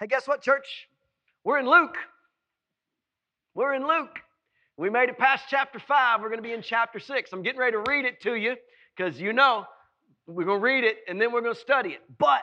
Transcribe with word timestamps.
Hey, 0.00 0.08
guess 0.08 0.26
what, 0.26 0.42
church? 0.42 0.88
We're 1.44 1.60
in 1.60 1.68
Luke. 1.70 1.94
We're 3.54 3.74
in 3.74 3.86
Luke. 3.86 4.18
We 4.76 4.90
made 4.90 5.08
it 5.08 5.16
past 5.18 5.44
chapter 5.48 5.78
5. 5.78 6.20
We're 6.20 6.30
going 6.30 6.42
to 6.42 6.48
be 6.48 6.52
in 6.52 6.62
chapter 6.62 6.98
6. 6.98 7.32
I'm 7.32 7.44
getting 7.44 7.60
ready 7.60 7.76
to 7.76 7.84
read 7.88 8.04
it 8.04 8.20
to 8.22 8.34
you 8.34 8.56
because 8.96 9.20
you 9.20 9.32
know 9.32 9.64
we're 10.26 10.46
going 10.46 10.58
to 10.58 10.64
read 10.64 10.82
it 10.82 10.96
and 11.06 11.20
then 11.20 11.30
we're 11.30 11.42
going 11.42 11.54
to 11.54 11.60
study 11.60 11.90
it. 11.90 12.00
But 12.18 12.42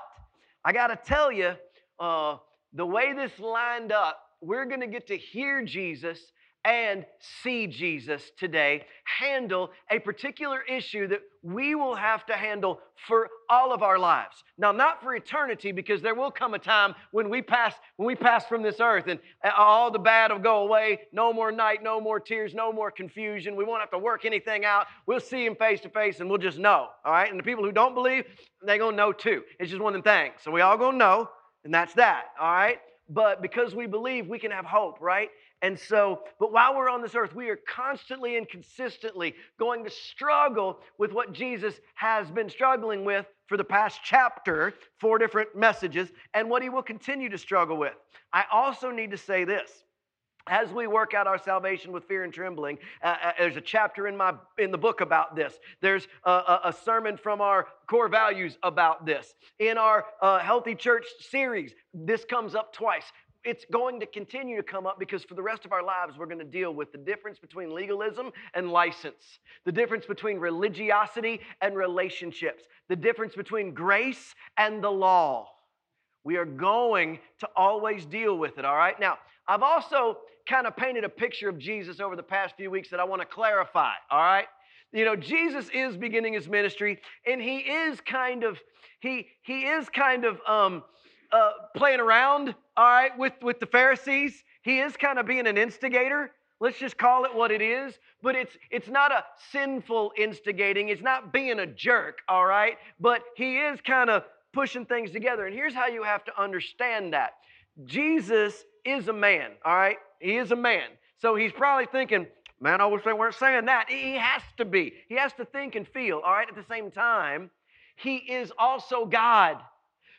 I 0.64 0.72
got 0.72 0.88
to 0.88 0.96
tell 0.96 1.29
you, 1.29 1.56
uh, 2.00 2.38
the 2.72 2.86
way 2.86 3.12
this 3.14 3.38
lined 3.38 3.92
up, 3.92 4.18
we're 4.40 4.63
going 4.63 4.79
to 4.79 4.88
get 4.88 5.08
to 5.08 5.18
hear 5.18 5.62
Jesus 5.62 6.31
and 6.64 7.06
see 7.42 7.66
Jesus 7.66 8.32
today 8.38 8.86
handle 9.20 9.72
a 9.90 10.00
particular 10.00 10.62
issue 10.62 11.08
that 11.08 11.22
we 11.42 11.74
will 11.74 11.96
have 11.96 12.26
to 12.28 12.34
handle 12.34 12.80
for 13.08 13.30
all 13.50 13.74
of 13.74 13.82
our 13.82 13.98
lives. 13.98 14.44
Now, 14.60 14.72
not 14.72 15.02
for 15.02 15.16
eternity, 15.16 15.72
because 15.72 16.04
there 16.04 16.14
will 16.14 16.30
come 16.30 16.54
a 16.54 16.60
time 16.60 16.94
when 17.12 17.30
we 17.30 17.42
pass 17.42 17.74
when 17.98 18.05
we 18.05 18.16
pass 18.16 18.46
from 18.46 18.62
this 18.62 18.80
earth 18.80 19.08
and 19.08 19.20
uh, 19.44 19.50
all 19.58 19.90
the 19.90 20.00
bad 20.00 20.32
will 20.32 20.40
go 20.40 20.64
away. 20.64 21.00
No 21.12 21.34
more 21.34 21.52
night, 21.52 21.82
no 21.82 22.00
more 22.00 22.20
tears, 22.20 22.54
no 22.54 22.72
more 22.72 22.91
confusion. 22.91 23.55
We 23.55 23.64
won't 23.64 23.82
have 23.82 23.91
to 23.91 23.98
work 23.98 24.24
anything 24.26 24.64
out. 24.64 24.86
We'll 25.08 25.20
see 25.20 25.46
him 25.46 25.55
face 25.55 25.82
to 25.82 25.90
face 25.90 26.20
and 26.20 26.30
we'll 26.30 26.38
just 26.38 26.60
know. 26.60 26.90
All 27.04 27.12
right. 27.12 27.30
And 27.30 27.40
the 27.40 27.44
people 27.44 27.64
who 27.64 27.72
don't 27.72 27.96
believe, 27.96 28.26
they're 28.62 28.78
gonna 28.78 28.96
know 28.96 29.12
too. 29.12 29.41
It's 29.60 29.72
just 29.72 29.82
one 29.82 29.96
of 29.96 30.04
the 30.04 30.10
things. 30.10 30.36
So 30.44 30.52
we 30.52 30.62
all 30.62 30.78
gonna 30.78 30.98
know, 30.98 31.30
and 31.64 31.74
that's 31.74 31.94
that. 31.96 32.26
All 32.40 32.52
right 32.52 32.78
but 33.14 33.41
because 33.41 33.76
we 33.76 33.88
believe 33.88 34.28
we 34.28 34.40
can 34.40 34.52
have 34.52 34.66
hope, 34.66 35.02
right? 35.02 35.30
And 35.62 35.78
so, 35.78 36.22
but 36.40 36.52
while 36.52 36.76
we're 36.76 36.90
on 36.90 37.02
this 37.02 37.14
earth, 37.14 37.36
we 37.36 37.50
are 37.50 37.60
constantly 37.68 38.38
and 38.38 38.50
consistently 38.50 39.36
going 39.60 39.84
to 39.84 39.92
struggle 39.92 40.80
with 40.98 41.14
what 41.14 41.34
Jesus 41.34 41.76
has 41.94 42.32
been 42.32 42.50
struggling 42.50 43.06
with 43.06 43.28
for 43.46 43.58
the 43.58 43.64
past 43.64 44.00
chapter, 44.04 44.74
four 45.00 45.20
different 45.20 45.55
messages, 45.55 46.10
and 46.34 46.50
what 46.50 46.64
he 46.64 46.70
will 46.70 46.82
continue 46.82 47.30
to 47.30 47.38
struggle 47.38 47.78
with. 47.78 47.94
I 48.34 48.46
also 48.52 48.90
need 48.90 49.12
to 49.12 49.18
say 49.18 49.44
this. 49.44 49.84
As 50.48 50.72
we 50.72 50.88
work 50.88 51.14
out 51.14 51.28
our 51.28 51.38
salvation 51.38 51.91
with 51.91 52.05
fear 52.05 52.24
and 52.24 52.34
trembling, 52.34 52.80
uh, 53.04 53.16
uh, 53.24 53.32
there's 53.38 53.57
a 53.57 53.62
chapter 53.62 54.07
in 54.07 54.18
my 54.18 54.34
in 54.57 54.72
the 54.72 54.78
book 54.78 55.02
about 55.02 55.35
this. 55.35 55.60
There's 55.82 56.07
a, 56.24 56.32
a, 56.32 56.62
a 56.66 56.74
sermon 56.74 57.16
from 57.16 57.41
our 57.41 57.68
core 57.85 58.10
values 58.10 58.57
about 58.63 59.05
this. 59.05 59.35
In 59.60 59.78
our 59.78 60.05
uh, 60.20 60.40
healthy 60.40 60.74
church 60.74 61.05
series, 61.20 61.74
this 61.94 62.26
comes 62.26 62.55
up 62.55 62.74
twice 62.74 63.04
it's 63.44 63.66
going 63.72 64.00
to 64.00 64.06
continue 64.06 64.56
to 64.58 64.64
come 64.64 64.86
up 64.86 65.00
because 65.00 65.23
for 65.23 65.34
the 65.34 65.42
rest 65.42 65.66
of 65.66 65.72
our 65.72 65.84
lives, 65.84 66.17
we're 66.17 66.28
going 66.28 66.39
to 66.39 66.45
deal 66.45 66.73
with 66.73 66.92
the 66.92 66.97
difference 66.97 67.39
between 67.39 67.73
legalism 67.73 68.31
and 68.53 68.72
license, 68.72 69.39
the 69.66 69.72
difference 69.72 70.06
between 70.06 70.38
religiosity 70.38 71.42
and 71.62 71.75
relationships, 71.75 72.64
the 72.88 72.95
difference 72.95 73.36
between 73.36 73.73
grace 73.73 74.36
and 74.58 74.84
the 74.84 74.92
law. 74.92 75.50
We 76.23 76.38
are 76.38 76.45
going 76.45 77.19
to 77.39 77.50
always 77.56 78.06
deal 78.06 78.38
with 78.38 78.59
it, 78.59 78.66
all 78.66 78.78
right? 78.78 79.00
Now, 79.00 79.17
I've 79.47 79.64
also 79.64 80.19
kind 80.47 80.67
of 80.67 80.75
painted 80.75 81.03
a 81.03 81.09
picture 81.09 81.50
of 81.50 81.58
Jesus 81.58 82.00
over 82.00 82.16
the 82.16 82.23
past 82.23 82.56
few 82.56 82.69
weeks 82.69 82.89
that 82.89 83.00
I 83.00 83.03
want 83.03 83.22
to 83.22 83.25
clarify, 83.25 83.94
all 84.12 84.19
right? 84.19 84.45
You 84.94 85.06
know, 85.06 85.16
Jesus 85.16 85.67
is 85.73 85.97
beginning 85.97 86.34
his 86.34 86.47
ministry, 86.47 87.00
and 87.25 87.42
he 87.42 87.59
is 87.59 88.02
kind 88.02 88.44
of, 88.44 88.59
he, 89.00 89.28
he 89.42 89.62
is 89.62 89.89
kind 89.89 90.25
of, 90.25 90.39
um, 90.47 90.84
uh, 91.31 91.51
playing 91.75 91.99
around, 91.99 92.55
all 92.77 92.85
right, 92.85 93.17
with, 93.17 93.33
with 93.41 93.59
the 93.59 93.65
Pharisees. 93.65 94.43
He 94.61 94.79
is 94.79 94.95
kind 94.97 95.19
of 95.19 95.25
being 95.25 95.47
an 95.47 95.57
instigator. 95.57 96.31
Let's 96.59 96.77
just 96.77 96.97
call 96.97 97.25
it 97.25 97.33
what 97.33 97.51
it 97.51 97.61
is. 97.61 97.95
But 98.21 98.35
it's 98.35 98.55
it's 98.69 98.88
not 98.88 99.11
a 99.11 99.25
sinful 99.51 100.11
instigating. 100.15 100.89
It's 100.89 101.01
not 101.01 101.33
being 101.33 101.59
a 101.59 101.65
jerk, 101.65 102.19
all 102.27 102.45
right? 102.45 102.77
But 102.99 103.23
he 103.35 103.57
is 103.57 103.81
kind 103.81 104.11
of 104.11 104.23
pushing 104.53 104.85
things 104.85 105.11
together. 105.11 105.47
And 105.47 105.55
here's 105.55 105.73
how 105.73 105.88
you 105.88 106.03
have 106.03 106.23
to 106.25 106.41
understand 106.41 107.13
that. 107.13 107.31
Jesus 107.85 108.63
is 108.85 109.07
a 109.07 109.13
man, 109.13 109.51
all 109.66 109.75
right? 109.75 109.97
He 110.19 110.38
is 110.38 110.51
a 110.51 110.55
man. 110.55 110.88
So 111.19 111.35
he's 111.35 111.51
probably 111.51 111.88
thinking, 111.91 112.27
man, 112.59 112.81
I 112.81 112.85
wish 112.85 113.03
they 113.03 113.13
weren't 113.13 113.35
saying 113.35 113.66
that. 113.66 113.89
He 113.89 114.13
has 114.13 114.43
to 114.57 114.66
be. 114.66 114.93
He 115.07 115.16
has 115.16 115.33
to 115.33 115.45
think 115.45 115.75
and 115.75 115.88
feel, 115.88 116.22
all 116.23 116.33
right? 116.33 116.47
At 116.47 116.56
the 116.56 116.66
same 116.69 116.91
time, 116.91 117.50
he 117.95 118.17
is 118.17 118.51
also 118.59 119.06
God. 119.06 119.57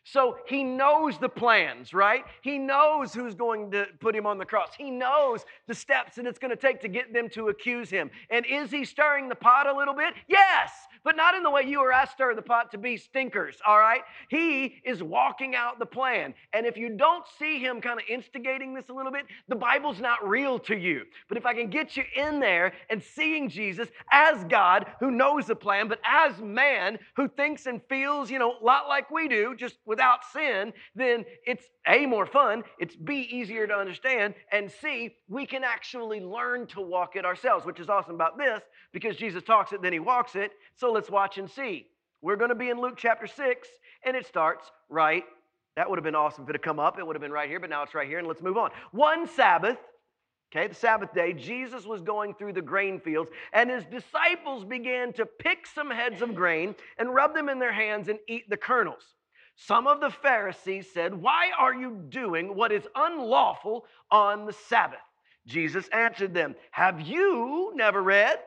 So 0.05 0.39
he 0.47 0.65
knows 0.65 1.17
the 1.19 1.29
plans, 1.29 1.95
right? 1.95 2.25
He 2.43 2.59
knows 2.59 3.15
who's 3.15 3.35
going 3.35 3.71
to 3.71 3.87
put 4.01 4.17
him 4.17 4.27
on 4.27 4.37
the 4.37 4.45
cross. 4.45 4.71
He 4.77 4.91
knows 4.91 5.45
the 5.69 5.75
steps 5.75 6.17
that 6.17 6.27
it's 6.27 6.41
going 6.41 6.51
to 6.51 6.57
take 6.57 6.81
to 6.81 6.89
get 6.89 7.13
them 7.13 7.29
to 7.31 7.49
accuse 7.49 7.89
him. 7.89 8.11
And 8.29 8.45
is 8.47 8.71
he 8.71 8.85
stirring 8.85 9.29
the 9.29 9.37
pot 9.37 9.69
a 9.69 9.77
little 9.77 9.95
bit? 9.95 10.15
Yes, 10.27 10.73
but 11.05 11.17
not 11.17 11.37
in 11.37 11.45
the 11.45 11.51
way 11.51 11.63
you 11.63 11.81
or 11.81 11.93
I 11.93 12.05
stir 12.07 12.35
the 12.35 12.43
pot 12.43 12.73
to 12.73 12.79
be 12.79 12.97
stinkers, 12.97 13.59
all 13.67 13.79
right? 13.79 14.03
He 14.29 14.77
is 14.85 15.03
walking 15.03 15.55
out 15.55 15.79
the 15.79 15.87
plan. 15.87 16.35
And 16.53 16.67
if 16.67 16.77
you 16.77 16.91
don't 16.91 17.25
see 17.39 17.61
him 17.61 17.81
kind 17.81 18.01
of 18.01 18.05
instigating 18.09 18.75
this 18.75 18.89
a 18.89 18.93
little 18.93 19.13
bit, 19.13 19.27
the 19.49 19.55
Bible's 19.55 20.01
not 20.01 20.27
real 20.29 20.59
to 20.61 20.77
you. 20.77 21.03
But 21.29 21.39
if 21.39 21.47
I 21.47 21.55
can 21.55 21.71
get 21.71 21.97
you 21.97 22.05
in 22.17 22.41
there 22.41 22.73
and 22.91 23.01
seeing 23.01 23.49
Jesus 23.49 23.89
as 24.11 24.43
God 24.45 24.87
who 24.99 25.13
knows 25.13 25.47
the 25.47 25.55
plan, 25.55 25.87
but 25.87 26.01
as 26.05 26.39
man 26.41 26.99
who 27.15 27.29
thinks 27.29 27.67
and 27.67 27.81
feels, 27.89 28.31
you 28.31 28.41
know, 28.41 28.55
a 28.61 28.65
lot 28.65 28.89
like 28.89 29.11
we 29.11 29.29
do, 29.29 29.55
just 29.57 29.77
without 29.93 30.25
sin, 30.33 30.73
then 30.95 31.23
it's 31.47 31.67
A, 31.87 32.07
more 32.07 32.25
fun, 32.25 32.65
it's 32.79 32.97
B, 32.97 33.29
easier 33.31 33.67
to 33.67 33.75
understand, 33.75 34.33
and 34.51 34.73
C, 34.81 35.15
we 35.29 35.45
can 35.45 35.65
actually 35.65 36.19
learn 36.21 36.67
to 36.69 36.81
walk 36.81 37.15
it 37.15 37.27
ourselves, 37.27 37.67
which 37.67 37.79
is 37.79 37.91
awesome 37.91 38.15
about 38.15 38.39
this 38.39 38.63
because 38.91 39.17
Jesus 39.17 39.43
talks 39.43 39.75
it, 39.75 39.83
then 39.83 39.93
he 39.93 39.99
walks 39.99 40.35
it. 40.35 40.53
So 40.77 40.91
let's 40.91 41.11
watch 41.11 41.37
and 41.37 41.51
see. 41.51 41.89
We're 42.23 42.37
going 42.37 42.49
to 42.49 42.55
be 42.55 42.71
in 42.71 42.81
Luke 42.81 42.95
chapter 42.97 43.27
6, 43.27 43.69
and 44.07 44.17
it 44.17 44.25
starts 44.27 44.71
right. 44.89 45.25
That 45.77 45.91
would 45.91 45.99
have 45.99 46.05
been 46.05 46.15
awesome 46.15 46.45
if 46.45 46.49
it 46.49 46.55
had 46.55 46.63
come 46.63 46.79
up. 46.79 46.99
It 46.99 47.07
would 47.07 47.15
have 47.15 47.23
been 47.23 47.33
right 47.33 47.51
here, 47.51 47.61
but 47.61 47.69
now 47.69 47.83
it's 47.83 47.95
right 47.95 48.09
here, 48.09 48.19
and 48.19 48.27
let's 48.27 48.41
move 48.41 48.57
on. 48.57 48.71
One 48.93 49.29
Sabbath, 49.29 49.77
okay, 50.51 50.69
the 50.69 50.75
Sabbath 50.75 51.13
day, 51.13 51.35
Jesus 51.35 51.85
was 51.85 52.01
going 52.01 52.33
through 52.33 52.55
the 52.55 52.63
grain 52.63 52.99
fields, 52.99 53.31
and 53.53 53.69
his 53.69 53.85
disciples 53.85 54.65
began 54.65 55.13
to 55.13 55.27
pick 55.27 55.67
some 55.67 55.91
heads 55.91 56.23
of 56.23 56.35
grain 56.35 56.75
and 56.97 57.15
rub 57.15 57.35
them 57.35 57.51
in 57.51 57.59
their 57.59 57.73
hands 57.73 58.09
and 58.09 58.19
eat 58.27 58.49
the 58.49 58.57
kernels. 58.57 59.05
Some 59.67 59.87
of 59.87 60.01
the 60.01 60.11
Pharisees 60.11 60.89
said, 60.93 61.15
Why 61.15 61.51
are 61.57 61.75
you 61.75 62.05
doing 62.09 62.57
what 62.57 62.73
is 62.73 62.87
unlawful 62.97 63.85
on 64.11 64.45
the 64.45 64.53
Sabbath? 64.53 64.99
Jesus 65.47 65.89
answered 65.93 66.35
them, 66.35 66.57
Have 66.73 67.01
you 67.01 67.73
never 67.77 68.03
read 68.03 68.41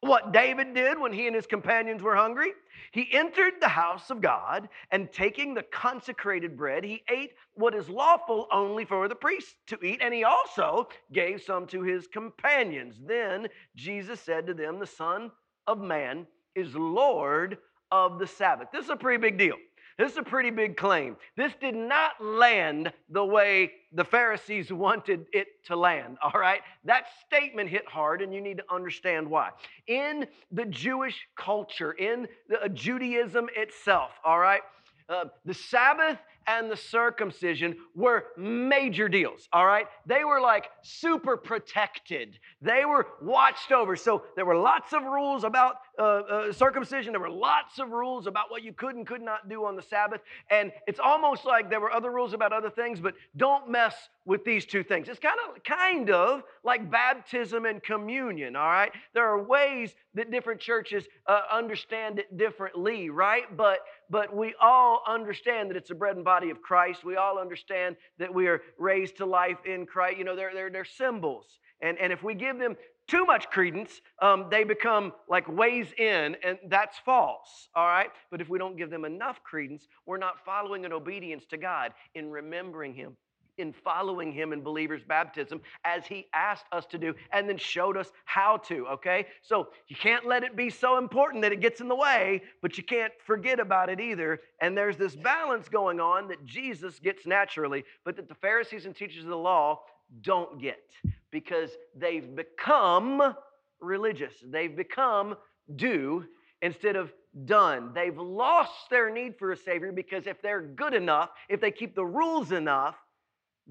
what 0.00 0.32
David 0.32 0.74
did 0.74 0.98
when 0.98 1.12
he 1.12 1.28
and 1.28 1.36
his 1.36 1.46
companions 1.46 2.02
were 2.02 2.16
hungry? 2.16 2.52
He 2.90 3.08
entered 3.12 3.54
the 3.60 3.68
house 3.68 4.10
of 4.10 4.20
God, 4.20 4.68
and 4.90 5.12
taking 5.12 5.54
the 5.54 5.62
consecrated 5.62 6.56
bread, 6.56 6.82
he 6.82 7.04
ate 7.08 7.34
what 7.54 7.74
is 7.74 7.88
lawful 7.88 8.48
only 8.50 8.84
for 8.84 9.06
the 9.06 9.14
priests 9.14 9.54
to 9.68 9.78
eat, 9.84 10.00
and 10.02 10.12
he 10.12 10.24
also 10.24 10.88
gave 11.12 11.42
some 11.42 11.66
to 11.68 11.82
his 11.82 12.08
companions. 12.08 12.96
Then 13.06 13.46
Jesus 13.76 14.20
said 14.20 14.48
to 14.48 14.54
them, 14.54 14.80
The 14.80 14.86
Son 14.86 15.30
of 15.68 15.78
Man 15.78 16.26
is 16.56 16.74
Lord 16.74 17.58
of 17.92 18.18
the 18.18 18.26
Sabbath. 18.26 18.68
This 18.72 18.84
is 18.84 18.90
a 18.90 18.96
pretty 18.96 19.20
big 19.20 19.38
deal. 19.38 19.56
This 20.00 20.12
is 20.12 20.16
a 20.16 20.22
pretty 20.22 20.48
big 20.48 20.78
claim. 20.78 21.14
This 21.36 21.52
did 21.60 21.74
not 21.74 22.12
land 22.24 22.90
the 23.10 23.22
way 23.22 23.72
the 23.92 24.02
Pharisees 24.02 24.72
wanted 24.72 25.26
it 25.34 25.62
to 25.66 25.76
land, 25.76 26.16
all 26.22 26.40
right? 26.40 26.62
That 26.86 27.04
statement 27.26 27.68
hit 27.68 27.86
hard, 27.86 28.22
and 28.22 28.32
you 28.32 28.40
need 28.40 28.56
to 28.56 28.64
understand 28.74 29.28
why. 29.28 29.50
In 29.88 30.26
the 30.52 30.64
Jewish 30.64 31.28
culture, 31.36 31.92
in 31.92 32.26
the, 32.48 32.62
uh, 32.62 32.68
Judaism 32.68 33.50
itself, 33.54 34.12
all 34.24 34.38
right, 34.38 34.62
uh, 35.10 35.26
the 35.44 35.52
Sabbath 35.52 36.16
and 36.46 36.70
the 36.70 36.76
circumcision 36.76 37.76
were 37.94 38.26
major 38.36 39.08
deals, 39.08 39.48
all 39.52 39.66
right? 39.66 39.86
They 40.06 40.24
were 40.24 40.40
like 40.40 40.70
super 40.82 41.36
protected, 41.36 42.38
they 42.60 42.84
were 42.84 43.06
watched 43.22 43.72
over. 43.72 43.96
So 43.96 44.22
there 44.36 44.44
were 44.44 44.56
lots 44.56 44.92
of 44.92 45.02
rules 45.04 45.44
about 45.44 45.76
uh, 45.98 46.02
uh, 46.02 46.52
circumcision, 46.52 47.12
there 47.12 47.20
were 47.20 47.30
lots 47.30 47.78
of 47.78 47.90
rules 47.90 48.26
about 48.26 48.50
what 48.50 48.62
you 48.62 48.72
could 48.72 48.94
and 48.94 49.06
could 49.06 49.22
not 49.22 49.48
do 49.48 49.64
on 49.64 49.76
the 49.76 49.82
Sabbath. 49.82 50.20
And 50.50 50.72
it's 50.86 51.00
almost 51.00 51.44
like 51.44 51.70
there 51.70 51.80
were 51.80 51.92
other 51.92 52.10
rules 52.10 52.32
about 52.32 52.52
other 52.52 52.70
things, 52.70 53.00
but 53.00 53.14
don't 53.36 53.70
mess 53.70 53.94
with 54.26 54.44
these 54.44 54.66
two 54.66 54.82
things. 54.82 55.08
It's 55.08 55.18
kind 55.18 55.38
of 55.48 55.62
kind 55.64 56.10
of 56.10 56.42
like 56.62 56.90
baptism 56.90 57.64
and 57.64 57.82
communion, 57.82 58.54
all 58.54 58.68
right? 58.68 58.92
There 59.14 59.26
are 59.26 59.42
ways 59.42 59.94
that 60.14 60.30
different 60.30 60.60
churches 60.60 61.04
uh, 61.26 61.42
understand 61.50 62.18
it 62.18 62.36
differently, 62.36 63.10
right? 63.10 63.44
But 63.56 63.80
but 64.10 64.34
we 64.34 64.54
all 64.60 65.02
understand 65.06 65.70
that 65.70 65.76
it's 65.76 65.88
the 65.88 65.94
bread 65.94 66.16
and 66.16 66.24
body 66.24 66.50
of 66.50 66.60
Christ. 66.60 67.04
We 67.04 67.16
all 67.16 67.38
understand 67.38 67.96
that 68.18 68.32
we 68.32 68.48
are 68.48 68.60
raised 68.78 69.16
to 69.18 69.26
life 69.26 69.58
in 69.64 69.86
Christ. 69.86 70.18
You 70.18 70.24
know, 70.24 70.34
they're, 70.34 70.52
they're, 70.52 70.70
they're 70.70 70.84
symbols. 70.84 71.46
And, 71.80 71.96
and 71.98 72.12
if 72.12 72.22
we 72.22 72.34
give 72.34 72.58
them 72.58 72.76
too 73.06 73.24
much 73.24 73.48
credence, 73.50 74.00
um, 74.20 74.46
they 74.50 74.64
become 74.64 75.12
like 75.28 75.48
ways 75.48 75.92
in, 75.96 76.36
and 76.44 76.58
that's 76.68 76.98
false, 77.04 77.68
all 77.74 77.86
right? 77.86 78.10
But 78.30 78.40
if 78.40 78.48
we 78.48 78.58
don't 78.58 78.76
give 78.76 78.90
them 78.90 79.04
enough 79.04 79.42
credence, 79.42 79.86
we're 80.06 80.18
not 80.18 80.44
following 80.44 80.84
in 80.84 80.92
obedience 80.92 81.44
to 81.50 81.56
God 81.56 81.92
in 82.14 82.30
remembering 82.30 82.94
Him 82.94 83.16
in 83.58 83.72
following 83.72 84.32
him 84.32 84.52
in 84.52 84.62
believers' 84.62 85.02
baptism 85.06 85.60
as 85.84 86.06
he 86.06 86.26
asked 86.34 86.66
us 86.72 86.86
to 86.86 86.98
do 86.98 87.14
and 87.32 87.48
then 87.48 87.56
showed 87.56 87.96
us 87.96 88.10
how 88.24 88.56
to, 88.58 88.86
okay? 88.88 89.26
So 89.42 89.68
you 89.88 89.96
can't 89.96 90.26
let 90.26 90.44
it 90.44 90.56
be 90.56 90.70
so 90.70 90.98
important 90.98 91.42
that 91.42 91.52
it 91.52 91.60
gets 91.60 91.80
in 91.80 91.88
the 91.88 91.96
way, 91.96 92.42
but 92.62 92.76
you 92.76 92.84
can't 92.84 93.12
forget 93.24 93.60
about 93.60 93.88
it 93.88 94.00
either. 94.00 94.40
And 94.60 94.76
there's 94.76 94.96
this 94.96 95.16
balance 95.16 95.68
going 95.68 96.00
on 96.00 96.28
that 96.28 96.44
Jesus 96.44 96.98
gets 96.98 97.26
naturally, 97.26 97.84
but 98.04 98.16
that 98.16 98.28
the 98.28 98.34
Pharisees 98.34 98.86
and 98.86 98.94
teachers 98.94 99.24
of 99.24 99.30
the 99.30 99.36
law 99.36 99.80
don't 100.22 100.60
get 100.60 100.82
because 101.30 101.70
they've 101.96 102.34
become 102.34 103.34
religious. 103.80 104.34
They've 104.44 104.74
become 104.74 105.36
do 105.76 106.24
instead 106.62 106.96
of 106.96 107.12
done. 107.44 107.92
They've 107.94 108.16
lost 108.16 108.90
their 108.90 109.10
need 109.10 109.38
for 109.38 109.52
a 109.52 109.56
Savior 109.56 109.92
because 109.92 110.26
if 110.26 110.42
they're 110.42 110.62
good 110.62 110.94
enough, 110.94 111.30
if 111.48 111.60
they 111.60 111.70
keep 111.70 111.94
the 111.94 112.04
rules 112.04 112.52
enough, 112.52 112.96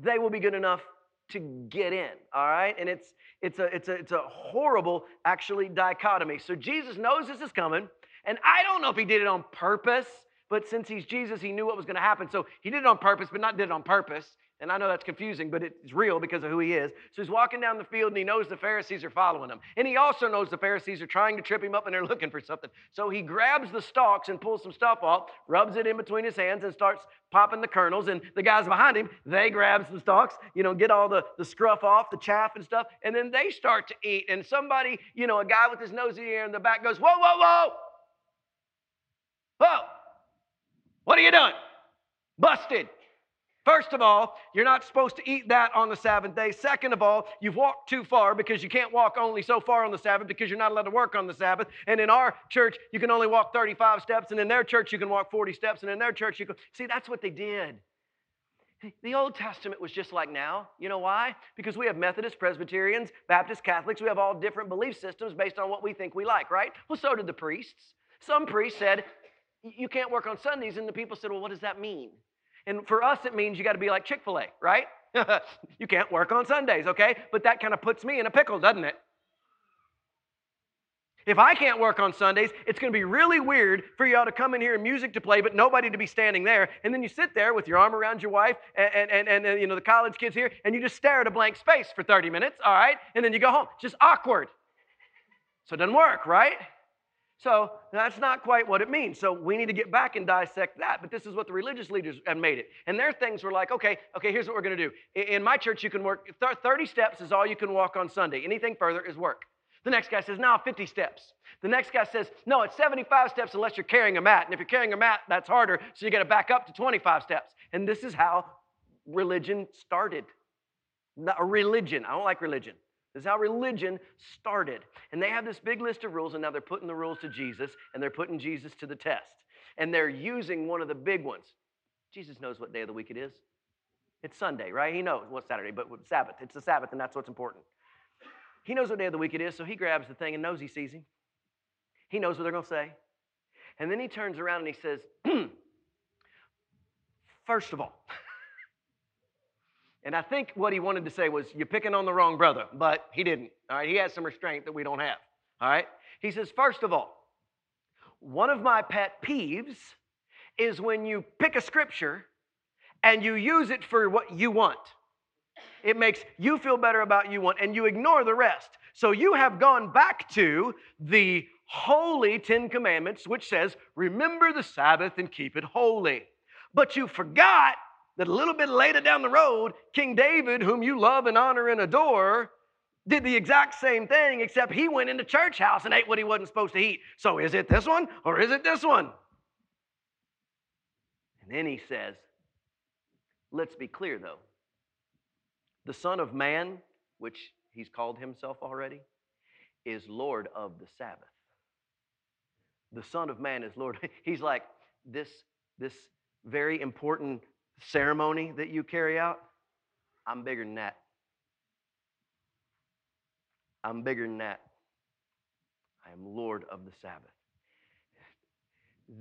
they 0.01 0.17
will 0.19 0.29
be 0.29 0.39
good 0.39 0.53
enough 0.53 0.81
to 1.29 1.39
get 1.69 1.93
in 1.93 2.09
all 2.33 2.47
right? 2.47 2.75
And 2.79 2.89
it's 2.89 3.13
it's 3.41 3.59
a 3.59 3.65
it's 3.65 3.87
a 3.87 3.93
it's 3.93 4.11
a 4.11 4.21
horrible 4.27 5.05
actually 5.25 5.69
dichotomy. 5.69 6.39
So 6.39 6.55
jesus 6.55 6.97
knows 6.97 7.27
this 7.27 7.41
is 7.41 7.51
coming 7.51 7.87
and 8.25 8.37
i 8.43 8.63
don't 8.63 8.81
know 8.81 8.89
if 8.89 8.97
he 8.97 9.05
did 9.05 9.21
it 9.21 9.27
on 9.27 9.43
purpose 9.51 10.07
but 10.49 10.67
since 10.67 10.87
he's 10.87 11.05
jesus 11.05 11.41
he 11.41 11.51
knew 11.51 11.65
what 11.65 11.77
was 11.77 11.85
going 11.85 11.95
to 11.95 12.01
happen. 12.01 12.29
So 12.29 12.45
he 12.61 12.69
did 12.69 12.79
it 12.79 12.85
on 12.85 12.97
purpose 12.97 13.29
but 13.31 13.41
not 13.41 13.57
did 13.57 13.63
it 13.63 13.71
on 13.71 13.83
purpose 13.83 14.27
and 14.61 14.73
I 14.73 14.77
know 14.77 14.89
that's 14.89 15.05
confusing, 15.05 15.49
but 15.49 15.63
it's 15.63 15.93
real 15.93 16.19
because 16.19 16.43
of 16.43 16.51
who 16.51 16.59
he 16.59 16.73
is. 16.73 16.91
So 17.13 17.21
he's 17.21 17.31
walking 17.31 17.61
down 17.61 17.77
the 17.77 17.85
field 17.85 18.09
and 18.09 18.17
he 18.17 18.25
knows 18.25 18.49
the 18.49 18.57
Pharisees 18.57 19.05
are 19.05 19.09
following 19.09 19.49
him. 19.49 19.59
And 19.77 19.87
he 19.87 19.95
also 19.95 20.27
knows 20.27 20.49
the 20.49 20.57
Pharisees 20.57 21.01
are 21.01 21.07
trying 21.07 21.37
to 21.37 21.41
trip 21.41 21.63
him 21.63 21.73
up 21.73 21.85
and 21.85 21.93
they're 21.93 22.05
looking 22.07 22.29
for 22.29 22.41
something. 22.41 22.69
So 22.91 23.09
he 23.09 23.21
grabs 23.21 23.71
the 23.71 23.81
stalks 23.81 24.27
and 24.27 24.39
pulls 24.39 24.61
some 24.61 24.73
stuff 24.73 24.99
off, 25.01 25.29
rubs 25.47 25.77
it 25.77 25.87
in 25.87 25.95
between 25.95 26.25
his 26.25 26.35
hands, 26.35 26.65
and 26.65 26.73
starts 26.73 27.05
popping 27.31 27.61
the 27.61 27.69
kernels. 27.69 28.09
And 28.09 28.19
the 28.35 28.43
guys 28.43 28.65
behind 28.65 28.97
him, 28.97 29.09
they 29.25 29.49
grab 29.49 29.85
some 29.87 30.01
stalks, 30.01 30.35
you 30.53 30.63
know, 30.63 30.73
get 30.73 30.91
all 30.91 31.07
the, 31.07 31.23
the 31.37 31.45
scruff 31.45 31.85
off, 31.85 32.09
the 32.11 32.17
chaff 32.17 32.51
and 32.57 32.65
stuff, 32.65 32.87
and 33.01 33.15
then 33.15 33.31
they 33.31 33.51
start 33.51 33.87
to 33.87 33.95
eat. 34.03 34.25
And 34.27 34.45
somebody, 34.45 34.99
you 35.15 35.25
know, 35.25 35.39
a 35.39 35.45
guy 35.45 35.67
with 35.69 35.79
his 35.79 35.93
nose 35.93 36.17
in 36.17 36.25
the 36.25 36.31
air 36.31 36.45
in 36.45 36.51
the 36.51 36.59
back 36.59 36.83
goes, 36.83 36.99
Whoa, 36.99 37.17
whoa, 37.17 37.37
whoa! 37.37 37.73
Whoa! 39.59 39.79
What 41.05 41.17
are 41.17 41.21
you 41.21 41.31
doing? 41.31 41.53
Busted. 42.37 42.89
First 43.69 43.93
of 43.93 44.01
all, 44.01 44.35
you're 44.55 44.65
not 44.65 44.83
supposed 44.83 45.15
to 45.17 45.29
eat 45.29 45.47
that 45.49 45.69
on 45.75 45.89
the 45.89 45.95
Sabbath 45.95 46.33
day. 46.33 46.51
Second 46.51 46.91
of 46.91 47.03
all, 47.03 47.27
you've 47.39 47.55
walked 47.55 47.87
too 47.87 48.03
far 48.03 48.33
because 48.33 48.63
you 48.63 48.69
can't 48.69 48.91
walk 48.91 49.15
only 49.15 49.43
so 49.43 49.59
far 49.59 49.85
on 49.85 49.91
the 49.91 49.97
Sabbath 49.99 50.27
because 50.27 50.49
you're 50.49 50.57
not 50.57 50.71
allowed 50.71 50.83
to 50.83 50.89
work 50.89 51.13
on 51.13 51.27
the 51.27 51.35
Sabbath. 51.35 51.67
And 51.85 51.99
in 51.99 52.09
our 52.09 52.33
church, 52.49 52.77
you 52.91 52.99
can 52.99 53.11
only 53.11 53.27
walk 53.27 53.53
35 53.53 54.01
steps, 54.01 54.31
and 54.31 54.39
in 54.39 54.47
their 54.47 54.63
church, 54.63 54.91
you 54.91 54.97
can 54.97 55.07
walk 55.07 55.29
40 55.29 55.53
steps, 55.53 55.83
and 55.83 55.91
in 55.91 55.99
their 55.99 56.11
church, 56.11 56.39
you 56.39 56.47
can. 56.47 56.55
See, 56.73 56.87
that's 56.87 57.07
what 57.07 57.21
they 57.21 57.29
did. 57.29 57.75
The 59.03 59.13
Old 59.13 59.35
Testament 59.35 59.79
was 59.79 59.91
just 59.91 60.13
like 60.13 60.31
now. 60.31 60.69
You 60.79 60.89
know 60.89 60.97
why? 60.97 61.35
Because 61.55 61.77
we 61.77 61.85
have 61.85 61.95
Methodists, 61.95 62.39
Presbyterians, 62.39 63.11
Baptists, 63.27 63.61
Catholics. 63.61 64.01
We 64.01 64.07
have 64.07 64.17
all 64.17 64.33
different 64.33 64.69
belief 64.69 64.97
systems 64.99 65.35
based 65.35 65.59
on 65.59 65.69
what 65.69 65.83
we 65.83 65.93
think 65.93 66.15
we 66.15 66.25
like, 66.25 66.49
right? 66.49 66.71
Well, 66.89 66.97
so 66.97 67.13
did 67.13 67.27
the 67.27 67.33
priests. 67.33 67.93
Some 68.19 68.47
priests 68.47 68.79
said, 68.79 69.03
You 69.61 69.87
can't 69.87 70.09
work 70.09 70.25
on 70.25 70.39
Sundays. 70.39 70.77
And 70.77 70.87
the 70.87 70.93
people 70.93 71.15
said, 71.15 71.29
Well, 71.29 71.39
what 71.39 71.51
does 71.51 71.59
that 71.59 71.79
mean? 71.79 72.09
And 72.69 72.87
for 72.87 73.03
us, 73.03 73.17
it 73.25 73.35
means 73.35 73.57
you 73.57 73.63
got 73.63 73.73
to 73.73 73.79
be 73.79 73.89
like 73.89 74.05
Chick 74.05 74.21
fil 74.23 74.37
A, 74.37 74.45
right? 74.61 74.85
you 75.79 75.87
can't 75.87 76.11
work 76.11 76.31
on 76.31 76.45
Sundays, 76.45 76.85
okay? 76.85 77.15
But 77.31 77.43
that 77.43 77.59
kind 77.59 77.73
of 77.73 77.81
puts 77.81 78.05
me 78.05 78.19
in 78.19 78.27
a 78.27 78.29
pickle, 78.29 78.59
doesn't 78.59 78.83
it? 78.83 78.93
If 81.25 81.39
I 81.39 81.55
can't 81.55 81.79
work 81.79 81.99
on 81.99 82.13
Sundays, 82.13 82.51
it's 82.67 82.79
going 82.79 82.93
to 82.93 82.97
be 82.97 83.03
really 83.03 83.39
weird 83.39 83.81
for 83.97 84.05
y'all 84.05 84.25
to 84.25 84.31
come 84.31 84.53
in 84.53 84.61
here 84.61 84.75
and 84.75 84.83
music 84.83 85.13
to 85.13 85.21
play, 85.21 85.41
but 85.41 85.55
nobody 85.55 85.89
to 85.89 85.97
be 85.97 86.05
standing 86.05 86.43
there. 86.43 86.69
And 86.83 86.93
then 86.93 87.01
you 87.01 87.09
sit 87.09 87.33
there 87.33 87.55
with 87.55 87.67
your 87.67 87.79
arm 87.79 87.95
around 87.95 88.21
your 88.21 88.31
wife 88.31 88.57
and, 88.75 89.09
and, 89.11 89.27
and, 89.27 89.45
and 89.47 89.59
you 89.59 89.65
know 89.65 89.73
the 89.73 89.81
college 89.81 90.19
kids 90.19 90.35
here, 90.35 90.51
and 90.63 90.75
you 90.75 90.79
just 90.79 90.95
stare 90.95 91.21
at 91.21 91.27
a 91.27 91.31
blank 91.31 91.55
space 91.55 91.87
for 91.95 92.03
30 92.03 92.29
minutes, 92.29 92.57
all 92.63 92.73
right? 92.73 92.97
And 93.15 93.25
then 93.25 93.33
you 93.33 93.39
go 93.39 93.51
home. 93.51 93.67
Just 93.81 93.95
awkward. 93.99 94.47
So 95.65 95.73
it 95.73 95.77
doesn't 95.77 95.95
work, 95.95 96.27
right? 96.27 96.57
So 97.41 97.71
that's 97.93 98.17
not 98.17 98.43
quite 98.43 98.67
what 98.67 98.81
it 98.81 98.89
means. 98.89 99.17
So 99.17 99.31
we 99.31 99.55
need 99.55 99.67
to 99.67 99.73
get 99.73 99.89
back 99.89 100.17
and 100.17 100.27
dissect 100.27 100.77
that. 100.79 100.97
But 101.01 101.09
this 101.09 101.25
is 101.25 101.35
what 101.35 101.47
the 101.47 101.53
religious 101.53 101.89
leaders 101.89 102.17
have 102.25 102.37
made 102.37 102.59
it. 102.59 102.67
And 102.85 102.99
their 102.99 103.13
things 103.13 103.43
were 103.43 103.51
like, 103.51 103.71
okay, 103.71 103.97
okay, 104.17 104.33
here's 104.33 104.47
what 104.47 104.55
we're 104.55 104.61
going 104.61 104.75
to 104.75 104.89
do. 104.89 105.21
In 105.21 105.41
my 105.41 105.55
church, 105.55 105.81
you 105.81 105.89
can 105.89 106.03
work 106.03 106.29
30 106.41 106.85
steps 106.85 107.21
is 107.21 107.31
all 107.31 107.47
you 107.47 107.55
can 107.55 107.73
walk 107.73 107.95
on 107.95 108.09
Sunday. 108.09 108.43
Anything 108.43 108.75
further 108.77 108.99
is 109.01 109.15
work. 109.15 109.43
The 109.85 109.89
next 109.89 110.11
guy 110.11 110.19
says, 110.19 110.37
no, 110.37 110.57
50 110.63 110.85
steps. 110.85 111.33
The 111.61 111.69
next 111.69 111.93
guy 111.93 112.03
says, 112.03 112.29
no, 112.45 112.63
it's 112.63 112.75
75 112.75 113.31
steps 113.31 113.53
unless 113.53 113.77
you're 113.77 113.85
carrying 113.85 114.17
a 114.17 114.21
mat. 114.21 114.43
And 114.45 114.53
if 114.53 114.59
you're 114.59 114.67
carrying 114.67 114.91
a 114.91 114.97
mat, 114.97 115.21
that's 115.29 115.47
harder. 115.47 115.79
So 115.93 116.05
you 116.05 116.11
got 116.11 116.19
to 116.19 116.25
back 116.25 116.51
up 116.51 116.67
to 116.67 116.73
25 116.73 117.23
steps. 117.23 117.53
And 117.71 117.87
this 117.87 118.03
is 118.03 118.13
how 118.13 118.45
religion 119.07 119.67
started. 119.71 120.25
A 121.37 121.45
religion. 121.45 122.03
I 122.03 122.11
don't 122.11 122.25
like 122.25 122.41
religion. 122.41 122.75
This 123.13 123.21
is 123.21 123.27
how 123.27 123.37
religion 123.37 123.99
started. 124.39 124.81
And 125.11 125.21
they 125.21 125.29
have 125.29 125.45
this 125.45 125.59
big 125.59 125.81
list 125.81 126.03
of 126.03 126.13
rules, 126.13 126.33
and 126.33 126.41
now 126.41 126.51
they're 126.51 126.61
putting 126.61 126.87
the 126.87 126.95
rules 126.95 127.17
to 127.19 127.29
Jesus, 127.29 127.71
and 127.93 128.01
they're 128.01 128.09
putting 128.09 128.37
Jesus 128.37 128.73
to 128.79 128.85
the 128.85 128.95
test. 128.95 129.23
And 129.77 129.93
they're 129.93 130.09
using 130.09 130.67
one 130.67 130.81
of 130.81 130.87
the 130.87 130.95
big 130.95 131.23
ones. 131.23 131.53
Jesus 132.13 132.39
knows 132.39 132.59
what 132.59 132.73
day 132.73 132.81
of 132.81 132.87
the 132.87 132.93
week 132.93 133.09
it 133.09 133.17
is. 133.17 133.31
It's 134.21 134.37
Sunday, 134.37 134.71
right? 134.71 134.93
He 134.93 135.01
knows. 135.01 135.25
Well, 135.31 135.43
Saturday, 135.47 135.71
but 135.71 135.87
Sabbath. 136.07 136.35
It's 136.41 136.53
the 136.53 136.61
Sabbath, 136.61 136.91
and 136.91 136.99
that's 136.99 137.15
what's 137.15 137.29
important. 137.29 137.63
He 138.63 138.73
knows 138.73 138.89
what 138.89 138.99
day 138.99 139.05
of 139.05 139.11
the 139.11 139.17
week 139.17 139.33
it 139.33 139.41
is, 139.41 139.55
so 139.55 139.63
he 139.63 139.75
grabs 139.75 140.07
the 140.07 140.13
thing 140.13 140.33
and 140.33 140.43
knows 140.43 140.59
he 140.59 140.67
sees 140.67 140.91
him. 140.91 141.05
He 142.09 142.19
knows 142.19 142.37
what 142.37 142.43
they're 142.43 142.51
going 142.51 142.63
to 142.63 142.69
say. 142.69 142.91
And 143.79 143.89
then 143.89 143.99
he 143.99 144.07
turns 144.07 144.37
around 144.37 144.65
and 144.65 144.67
he 144.67 144.73
says, 144.73 144.99
First 147.45 147.71
of 147.71 147.79
all, 147.79 148.03
And 150.03 150.15
I 150.15 150.21
think 150.21 150.51
what 150.55 150.71
he 150.71 150.79
wanted 150.79 151.05
to 151.05 151.11
say 151.11 151.29
was, 151.29 151.45
You're 151.53 151.65
picking 151.65 151.93
on 151.93 152.05
the 152.05 152.13
wrong 152.13 152.37
brother, 152.37 152.65
but 152.73 153.05
he 153.11 153.23
didn't. 153.23 153.51
All 153.69 153.77
right, 153.77 153.89
he 153.89 153.95
has 153.95 154.13
some 154.13 154.25
restraint 154.25 154.65
that 154.65 154.73
we 154.73 154.83
don't 154.83 154.99
have. 154.99 155.17
All 155.61 155.69
right, 155.69 155.87
he 156.21 156.31
says, 156.31 156.49
First 156.55 156.83
of 156.83 156.93
all, 156.93 157.27
one 158.19 158.49
of 158.49 158.61
my 158.61 158.81
pet 158.81 159.21
peeves 159.21 159.77
is 160.57 160.81
when 160.81 161.05
you 161.05 161.23
pick 161.39 161.55
a 161.55 161.61
scripture 161.61 162.25
and 163.03 163.23
you 163.23 163.35
use 163.35 163.69
it 163.69 163.83
for 163.83 164.09
what 164.09 164.37
you 164.37 164.51
want. 164.51 164.77
It 165.83 165.97
makes 165.97 166.19
you 166.37 166.57
feel 166.57 166.77
better 166.77 167.01
about 167.01 167.31
you 167.31 167.39
want, 167.41 167.57
and 167.61 167.73
you 167.73 167.85
ignore 167.85 168.23
the 168.23 168.35
rest. 168.35 168.69
So 168.93 169.11
you 169.11 169.33
have 169.33 169.59
gone 169.59 169.91
back 169.93 170.29
to 170.31 170.75
the 170.99 171.45
holy 171.65 172.39
Ten 172.39 172.67
Commandments, 172.67 173.27
which 173.27 173.47
says, 173.47 173.77
Remember 173.95 174.51
the 174.51 174.63
Sabbath 174.63 175.13
and 175.17 175.31
keep 175.31 175.55
it 175.55 175.63
holy. 175.63 176.23
But 176.73 176.95
you 176.95 177.07
forgot 177.07 177.75
that 178.19 178.27
a 178.27 178.33
little 178.33 178.53
bit 178.53 178.67
later 178.67 178.99
down 178.99 179.21
the 179.21 179.29
road, 179.29 179.71
King 179.93 180.13
David, 180.13 180.61
whom 180.61 180.83
you 180.83 180.99
love 180.99 181.25
and 181.25 181.37
honor 181.37 181.69
and 181.69 181.79
adore, 181.79 182.51
did 183.07 183.23
the 183.23 183.33
exact 183.33 183.75
same 183.75 184.07
thing, 184.07 184.41
except 184.41 184.73
he 184.73 184.89
went 184.89 185.09
into 185.09 185.23
church 185.23 185.57
house 185.57 185.85
and 185.85 185.93
ate 185.93 186.05
what 186.05 186.17
he 186.17 186.25
wasn't 186.25 186.49
supposed 186.49 186.73
to 186.73 186.79
eat. 186.79 186.99
So 187.15 187.37
is 187.39 187.53
it 187.53 187.69
this 187.69 187.87
one 187.87 188.09
or 188.25 188.41
is 188.41 188.51
it 188.51 188.61
this 188.61 188.83
one? 188.83 189.09
And 191.41 191.49
then 191.49 191.65
he 191.65 191.79
says, 191.87 192.15
let's 193.53 193.75
be 193.75 193.87
clear 193.87 194.19
though. 194.19 194.39
The 195.85 195.93
Son 195.93 196.19
of 196.19 196.33
Man, 196.33 196.79
which 197.19 197.53
he's 197.71 197.87
called 197.87 198.19
himself 198.19 198.57
already, 198.61 198.99
is 199.85 200.03
Lord 200.09 200.49
of 200.53 200.73
the 200.77 200.87
Sabbath. 200.97 201.23
The 202.91 203.03
Son 203.03 203.29
of 203.29 203.39
Man 203.39 203.63
is 203.63 203.77
Lord. 203.77 203.97
He's 204.23 204.41
like, 204.41 204.63
this, 205.05 205.29
this 205.77 205.93
very 206.43 206.81
important 206.81 207.43
ceremony 207.91 208.53
that 208.57 208.69
you 208.69 208.83
carry 208.83 209.19
out, 209.19 209.39
I'm 210.25 210.43
bigger 210.43 210.63
than 210.63 210.75
that. 210.75 210.97
I'm 213.83 214.03
bigger 214.03 214.27
than 214.27 214.39
that. 214.39 214.59
I 216.05 216.11
am 216.11 216.35
Lord 216.35 216.65
of 216.71 216.85
the 216.85 216.91
Sabbath. 217.01 217.31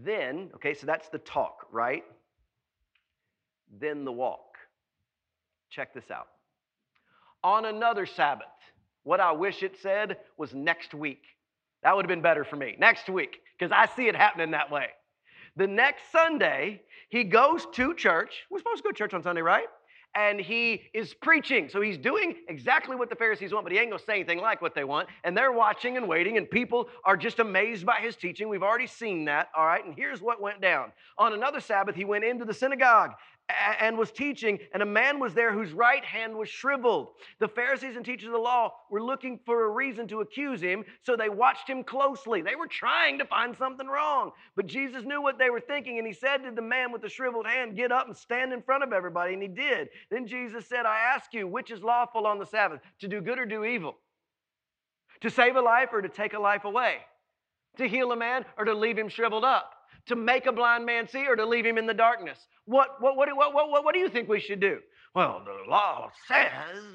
Then, 0.04 0.50
okay, 0.56 0.74
so 0.74 0.86
that's 0.86 1.08
the 1.08 1.18
talk, 1.18 1.66
right? 1.70 2.04
Then 3.80 4.04
the 4.04 4.12
walk. 4.12 4.56
Check 5.70 5.94
this 5.94 6.10
out. 6.10 6.28
On 7.44 7.64
another 7.64 8.04
Sabbath, 8.04 8.46
what 9.04 9.20
I 9.20 9.32
wish 9.32 9.62
it 9.62 9.76
said 9.80 10.18
was 10.36 10.52
next 10.54 10.92
week. 10.92 11.22
That 11.82 11.94
would 11.94 12.04
have 12.04 12.08
been 12.08 12.22
better 12.22 12.44
for 12.44 12.56
me. 12.56 12.76
Next 12.78 13.08
week, 13.08 13.38
because 13.58 13.72
I 13.72 13.86
see 13.94 14.08
it 14.08 14.16
happening 14.16 14.50
that 14.50 14.70
way. 14.70 14.88
The 15.58 15.66
next 15.66 16.12
Sunday, 16.12 16.82
he 17.08 17.24
goes 17.24 17.66
to 17.72 17.92
church. 17.92 18.46
We're 18.48 18.58
supposed 18.58 18.78
to 18.78 18.82
go 18.84 18.90
to 18.90 18.96
church 18.96 19.12
on 19.12 19.24
Sunday, 19.24 19.42
right? 19.42 19.66
And 20.14 20.40
he 20.40 20.84
is 20.94 21.14
preaching. 21.14 21.68
So 21.68 21.80
he's 21.80 21.98
doing 21.98 22.36
exactly 22.48 22.94
what 22.94 23.10
the 23.10 23.16
Pharisees 23.16 23.52
want, 23.52 23.64
but 23.64 23.72
he 23.72 23.78
ain't 23.78 23.90
gonna 23.90 24.00
say 24.00 24.14
anything 24.14 24.38
like 24.38 24.62
what 24.62 24.76
they 24.76 24.84
want. 24.84 25.08
And 25.24 25.36
they're 25.36 25.50
watching 25.50 25.96
and 25.96 26.06
waiting, 26.06 26.38
and 26.38 26.48
people 26.48 26.88
are 27.04 27.16
just 27.16 27.40
amazed 27.40 27.84
by 27.84 27.96
his 27.96 28.14
teaching. 28.14 28.48
We've 28.48 28.62
already 28.62 28.86
seen 28.86 29.24
that, 29.24 29.48
all 29.56 29.66
right? 29.66 29.84
And 29.84 29.94
here's 29.96 30.22
what 30.22 30.40
went 30.40 30.60
down. 30.60 30.92
On 31.18 31.32
another 31.32 31.58
Sabbath, 31.60 31.96
he 31.96 32.04
went 32.04 32.22
into 32.22 32.44
the 32.44 32.54
synagogue 32.54 33.14
and 33.80 33.96
was 33.96 34.10
teaching, 34.10 34.58
and 34.72 34.82
a 34.82 34.86
man 34.86 35.18
was 35.18 35.32
there 35.32 35.52
whose 35.52 35.72
right 35.72 36.04
hand 36.04 36.36
was 36.36 36.48
shriveled. 36.48 37.12
The 37.38 37.48
Pharisees 37.48 37.96
and 37.96 38.04
teachers 38.04 38.26
of 38.26 38.32
the 38.32 38.38
law 38.38 38.72
were 38.90 39.02
looking 39.02 39.40
for 39.46 39.64
a 39.64 39.70
reason 39.70 40.06
to 40.08 40.20
accuse 40.20 40.60
him, 40.60 40.84
so 41.02 41.16
they 41.16 41.30
watched 41.30 41.68
him 41.68 41.82
closely. 41.82 42.42
They 42.42 42.56
were 42.56 42.66
trying 42.66 43.18
to 43.18 43.24
find 43.24 43.56
something 43.56 43.86
wrong. 43.86 44.32
But 44.54 44.66
Jesus 44.66 45.04
knew 45.04 45.22
what 45.22 45.38
they 45.38 45.50
were 45.50 45.60
thinking, 45.60 45.98
and 45.98 46.06
he 46.06 46.12
said 46.12 46.38
to 46.44 46.50
the 46.50 46.62
man 46.62 46.92
with 46.92 47.00
the 47.00 47.08
shriveled 47.08 47.46
hand, 47.46 47.76
Get 47.76 47.90
up 47.90 48.06
and 48.06 48.16
stand 48.16 48.52
in 48.52 48.60
front 48.60 48.84
of 48.84 48.92
everybody. 48.92 49.32
And 49.32 49.42
he 49.42 49.48
did. 49.48 49.88
Then 50.10 50.26
Jesus 50.26 50.66
said, 50.66 50.84
I 50.84 50.98
ask 51.14 51.32
you, 51.32 51.46
which 51.46 51.70
is 51.70 51.82
lawful 51.82 52.26
on 52.26 52.38
the 52.38 52.46
Sabbath, 52.46 52.80
to 53.00 53.08
do 53.08 53.20
good 53.20 53.38
or 53.38 53.46
do 53.46 53.64
evil? 53.64 53.96
To 55.22 55.30
save 55.30 55.56
a 55.56 55.60
life 55.60 55.88
or 55.92 56.02
to 56.02 56.08
take 56.08 56.34
a 56.34 56.38
life 56.38 56.64
away? 56.64 56.98
To 57.78 57.88
heal 57.88 58.12
a 58.12 58.16
man 58.16 58.44
or 58.58 58.64
to 58.64 58.74
leave 58.74 58.98
him 58.98 59.08
shriveled 59.08 59.44
up? 59.44 59.77
To 60.08 60.16
make 60.16 60.46
a 60.46 60.52
blind 60.52 60.84
man 60.84 61.08
see 61.08 61.26
or 61.26 61.36
to 61.36 61.46
leave 61.46 61.64
him 61.64 61.78
in 61.78 61.86
the 61.86 61.94
darkness? 61.94 62.38
What, 62.66 63.00
what, 63.00 63.16
what, 63.16 63.28
what, 63.34 63.54
what, 63.54 63.84
what 63.84 63.94
do 63.94 64.00
you 64.00 64.08
think 64.08 64.28
we 64.28 64.40
should 64.40 64.60
do? 64.60 64.78
Well, 65.14 65.42
the 65.44 65.70
law 65.70 66.10
says 66.28 66.50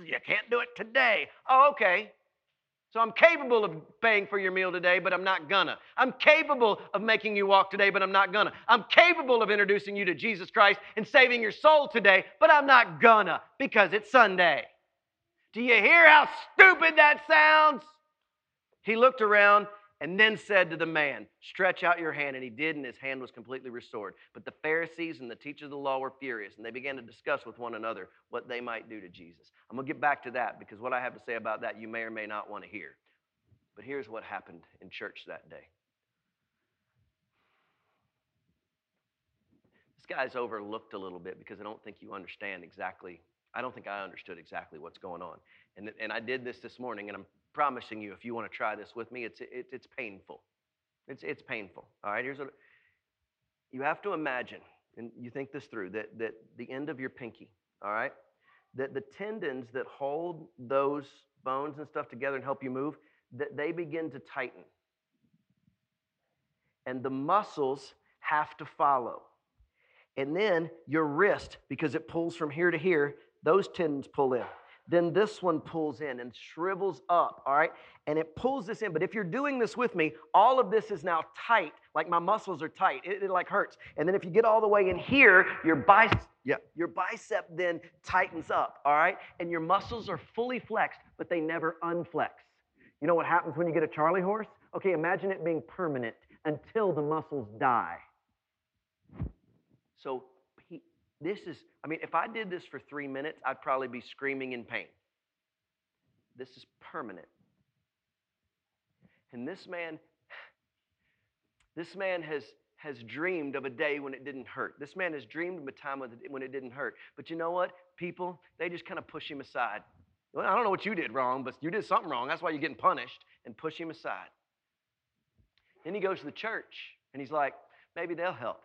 you 0.06 0.18
can't 0.26 0.50
do 0.50 0.60
it 0.60 0.70
today. 0.76 1.30
Oh, 1.50 1.70
okay. 1.72 2.12
So 2.92 3.00
I'm 3.00 3.12
capable 3.12 3.66
of 3.66 3.72
paying 4.02 4.28
for 4.28 4.38
your 4.38 4.52
meal 4.52 4.72
today, 4.72 5.00
but 5.00 5.14
I'm 5.14 5.24
not 5.24 5.50
gonna. 5.50 5.80
I'm 5.98 6.14
capable 6.14 6.80
of 6.94 7.02
making 7.02 7.36
you 7.36 7.48
walk 7.48 7.72
today, 7.72 7.90
but 7.90 8.04
I'm 8.04 8.12
not 8.12 8.32
gonna. 8.32 8.54
I'm 8.68 8.86
capable 8.88 9.42
of 9.42 9.50
introducing 9.50 9.96
you 9.96 10.06
to 10.06 10.14
Jesus 10.14 10.52
Christ 10.52 10.80
and 10.96 11.08
saving 11.08 11.42
your 11.42 11.52
soul 11.52 11.88
today, 11.88 12.24
but 12.40 12.52
I'm 12.52 12.68
not 12.68 13.02
gonna 13.02 13.42
because 13.58 13.94
it's 13.94 14.12
Sunday. 14.12 14.66
Do 15.54 15.62
you 15.62 15.74
hear 15.74 16.08
how 16.08 16.30
stupid 16.54 16.94
that 16.98 17.22
sounds? 17.28 17.84
He 18.84 18.96
looked 18.96 19.22
around 19.22 19.66
and 20.04 20.20
then 20.20 20.36
said 20.36 20.70
to 20.70 20.76
the 20.76 20.86
man, 20.86 21.28
Stretch 21.40 21.82
out 21.86 21.98
your 21.98 22.12
hand. 22.12 22.36
And 22.36 22.44
he 22.44 22.50
did, 22.50 22.76
and 22.76 22.86
his 22.86 22.98
hand 22.98 23.22
was 23.22 23.32
completely 23.32 23.70
restored. 23.70 24.16
But 24.34 24.44
the 24.44 24.54
Pharisees 24.62 25.22
and 25.22 25.32
the 25.32 25.36
teachers 25.36 25.68
of 25.68 25.70
the 25.70 25.78
law 25.78 25.98
were 25.98 26.12
furious, 26.20 26.58
and 26.58 26.66
they 26.66 26.72
began 26.72 26.98
to 26.98 27.02
discuss 27.02 27.46
with 27.46 27.58
one 27.58 27.76
another 27.76 28.10
what 28.30 28.50
they 28.50 28.60
might 28.60 28.90
do 28.90 29.00
to 29.00 29.08
Jesus. 29.08 29.54
I'm 29.72 29.78
going 29.78 29.88
to 29.88 29.94
get 29.94 30.02
back 30.02 30.22
to 30.24 30.32
that 30.32 30.60
because 30.60 30.82
what 30.82 30.92
I 30.92 31.00
have 31.00 31.14
to 31.14 31.22
say 31.26 31.36
about 31.36 31.62
that 31.62 31.80
you 31.80 31.88
may 31.88 32.02
or 32.02 32.12
may 32.12 32.28
not 32.28 32.52
want 32.52 32.66
to 32.66 32.70
hear. 32.70 32.98
But 33.78 33.86
here's 33.86 34.10
what 34.10 34.24
happened 34.24 34.64
in 34.82 34.90
church 34.90 35.24
that 35.28 35.50
day. 35.50 35.70
This 39.96 40.18
guy's 40.18 40.36
overlooked 40.36 40.94
a 40.94 41.00
little 41.00 41.18
bit 41.18 41.40
because 41.40 41.62
I 41.62 41.64
don't 41.64 41.82
think 41.82 41.98
you 42.02 42.14
understand 42.14 42.66
exactly, 42.66 43.22
I 43.56 43.62
don't 43.62 43.74
think 43.74 43.88
I 43.88 44.04
understood 44.04 44.38
exactly 44.38 44.80
what's 44.80 44.98
going 44.98 45.22
on. 45.22 45.38
And, 45.78 45.92
and 46.00 46.12
I 46.12 46.20
did 46.20 46.44
this 46.46 46.60
this 46.60 46.80
morning, 46.80 47.10
and 47.10 47.18
I'm 47.18 47.26
promising 47.54 48.02
you, 48.02 48.14
if 48.14 48.24
you 48.24 48.36
want 48.36 48.52
to 48.52 48.56
try 48.56 48.76
this 48.76 48.96
with 48.96 49.12
me, 49.12 49.26
it's, 49.26 49.42
it, 49.42 49.68
it's 49.72 49.88
painful. 49.98 50.42
It's, 51.08 51.24
it's 51.24 51.42
painful. 51.42 51.88
All 52.04 52.12
right, 52.12 52.24
here's 52.24 52.40
what 52.40 52.54
you 53.72 53.82
have 53.82 54.02
to 54.04 54.14
imagine, 54.14 54.62
and 54.98 55.12
you 55.20 55.32
think 55.32 55.52
this 55.52 55.66
through, 55.66 55.90
that, 55.92 56.18
that 56.20 56.34
the 56.58 56.70
end 56.70 56.90
of 56.90 57.00
your 57.00 57.10
pinky, 57.10 57.50
all 57.84 57.92
right, 57.92 58.14
that 58.76 58.94
the 58.94 59.02
tendons 59.18 59.68
that 59.74 59.86
hold 59.88 60.48
those 60.60 61.06
bones 61.44 61.80
and 61.80 61.88
stuff 61.88 62.08
together 62.08 62.36
and 62.36 62.46
help 62.46 62.64
you 62.64 62.70
move, 62.70 62.98
that 63.36 63.58
they 63.58 63.72
begin 63.72 64.12
to 64.12 64.20
tighten. 64.20 64.64
And 66.86 67.02
the 67.02 67.10
muscles 67.10 67.96
have 68.20 68.56
to 68.58 68.66
follow. 68.66 69.24
And 70.18 70.36
then 70.36 70.70
your 70.88 71.06
wrist, 71.06 71.58
because 71.70 71.96
it 71.96 72.08
pulls 72.08 72.36
from 72.36 72.52
here 72.52 72.70
to 72.70 72.78
here, 72.78 73.16
those 73.42 73.68
tendons 73.68 74.08
pull 74.08 74.34
in 74.34 74.46
then 74.88 75.14
this 75.14 75.42
one 75.42 75.60
pulls 75.62 76.02
in 76.02 76.20
and 76.20 76.34
shrivels 76.36 77.02
up, 77.10 77.42
all 77.46 77.56
right? 77.56 77.72
And 78.06 78.20
it 78.20 78.36
pulls 78.36 78.66
this 78.66 78.82
in. 78.82 78.92
But 78.92 79.02
if 79.02 79.14
you're 79.14 79.24
doing 79.24 79.58
this 79.58 79.78
with 79.78 79.96
me, 79.96 80.12
all 80.34 80.60
of 80.60 80.70
this 80.70 80.92
is 80.92 81.04
now 81.04 81.22
tight, 81.38 81.72
like 81.96 82.10
my 82.10 82.20
muscles 82.20 82.62
are 82.62 82.70
tight. 82.70 83.02
It, 83.06 83.24
it 83.24 83.30
like 83.30 83.48
hurts. 83.48 83.78
And 83.98 84.08
then 84.08 84.14
if 84.14 84.26
you 84.26 84.30
get 84.30 84.44
all 84.44 84.60
the 84.60 84.68
way 84.68 84.90
in 84.90 84.98
here, 84.98 85.48
your 85.64 85.78
bicep, 85.78 86.22
yeah, 86.44 86.56
your 86.76 86.90
bicep 86.90 87.48
then 87.56 87.80
tightens 88.04 88.52
up, 88.52 88.80
all 88.86 88.94
right? 88.94 89.18
And 89.40 89.50
your 89.50 89.62
muscles 89.62 90.10
are 90.10 90.20
fully 90.36 90.60
flexed, 90.60 91.00
but 91.18 91.30
they 91.30 91.40
never 91.40 91.78
unflex. 91.84 92.32
You 93.02 93.08
know 93.08 93.16
what 93.16 93.26
happens 93.26 93.56
when 93.56 93.68
you 93.68 93.74
get 93.74 93.84
a 93.84 93.88
Charlie 93.88 94.22
horse? 94.22 94.48
Okay, 94.76 94.92
imagine 94.92 95.32
it 95.32 95.44
being 95.46 95.62
permanent 95.68 96.16
until 96.46 96.92
the 96.92 97.02
muscles 97.02 97.48
die. 97.58 97.98
So 99.98 100.26
this 101.24 101.40
is, 101.48 101.58
I 101.84 101.88
mean, 101.88 102.00
if 102.02 102.16
I 102.16 102.28
did 102.28 102.50
this 102.50 102.64
for 102.70 102.80
three 102.80 103.08
minutes, 103.08 103.40
I'd 103.46 103.62
probably 103.62 103.88
be 103.88 104.02
screaming 104.02 104.54
in 104.54 104.64
pain. 104.64 104.88
This 106.38 106.50
is 106.50 106.66
permanent. 106.82 107.28
And 109.32 109.48
this 109.48 109.68
man, 109.68 110.00
this 111.76 111.96
man 111.96 112.22
has, 112.22 112.44
has 112.78 112.98
dreamed 113.08 113.56
of 113.56 113.66
a 113.66 113.70
day 113.70 114.00
when 114.00 114.14
it 114.14 114.26
didn't 114.26 114.48
hurt. 114.48 114.76
This 114.80 114.96
man 114.96 115.14
has 115.14 115.26
dreamed 115.26 115.60
of 115.60 115.68
a 115.68 115.72
time 115.72 116.02
when 116.30 116.42
it 116.42 116.52
didn't 116.52 116.72
hurt. 116.72 116.96
But 117.16 117.30
you 117.30 117.36
know 117.36 117.52
what? 117.52 117.72
People, 117.98 118.40
they 118.60 118.70
just 118.70 118.86
kind 118.86 118.98
of 118.98 119.08
push 119.08 119.30
him 119.30 119.42
aside. 119.42 119.82
Well, 120.34 120.46
I 120.46 120.56
don't 120.56 120.64
know 120.64 120.70
what 120.72 120.86
you 120.86 120.96
did 120.96 121.14
wrong, 121.14 121.44
but 121.44 121.56
you 121.62 121.70
did 121.70 121.86
something 121.86 122.10
wrong. 122.10 122.28
That's 122.28 122.42
why 122.42 122.50
you're 122.50 122.60
getting 122.60 122.76
punished, 122.76 123.26
and 123.46 123.56
push 123.56 123.78
him 123.78 123.92
aside. 123.92 124.30
Then 125.84 125.94
he 125.94 126.00
goes 126.00 126.20
to 126.20 126.26
the 126.26 126.32
church, 126.32 126.76
and 127.14 127.22
he's 127.22 127.32
like, 127.32 127.54
maybe 127.96 128.16
they'll 128.16 128.34
help. 128.34 128.62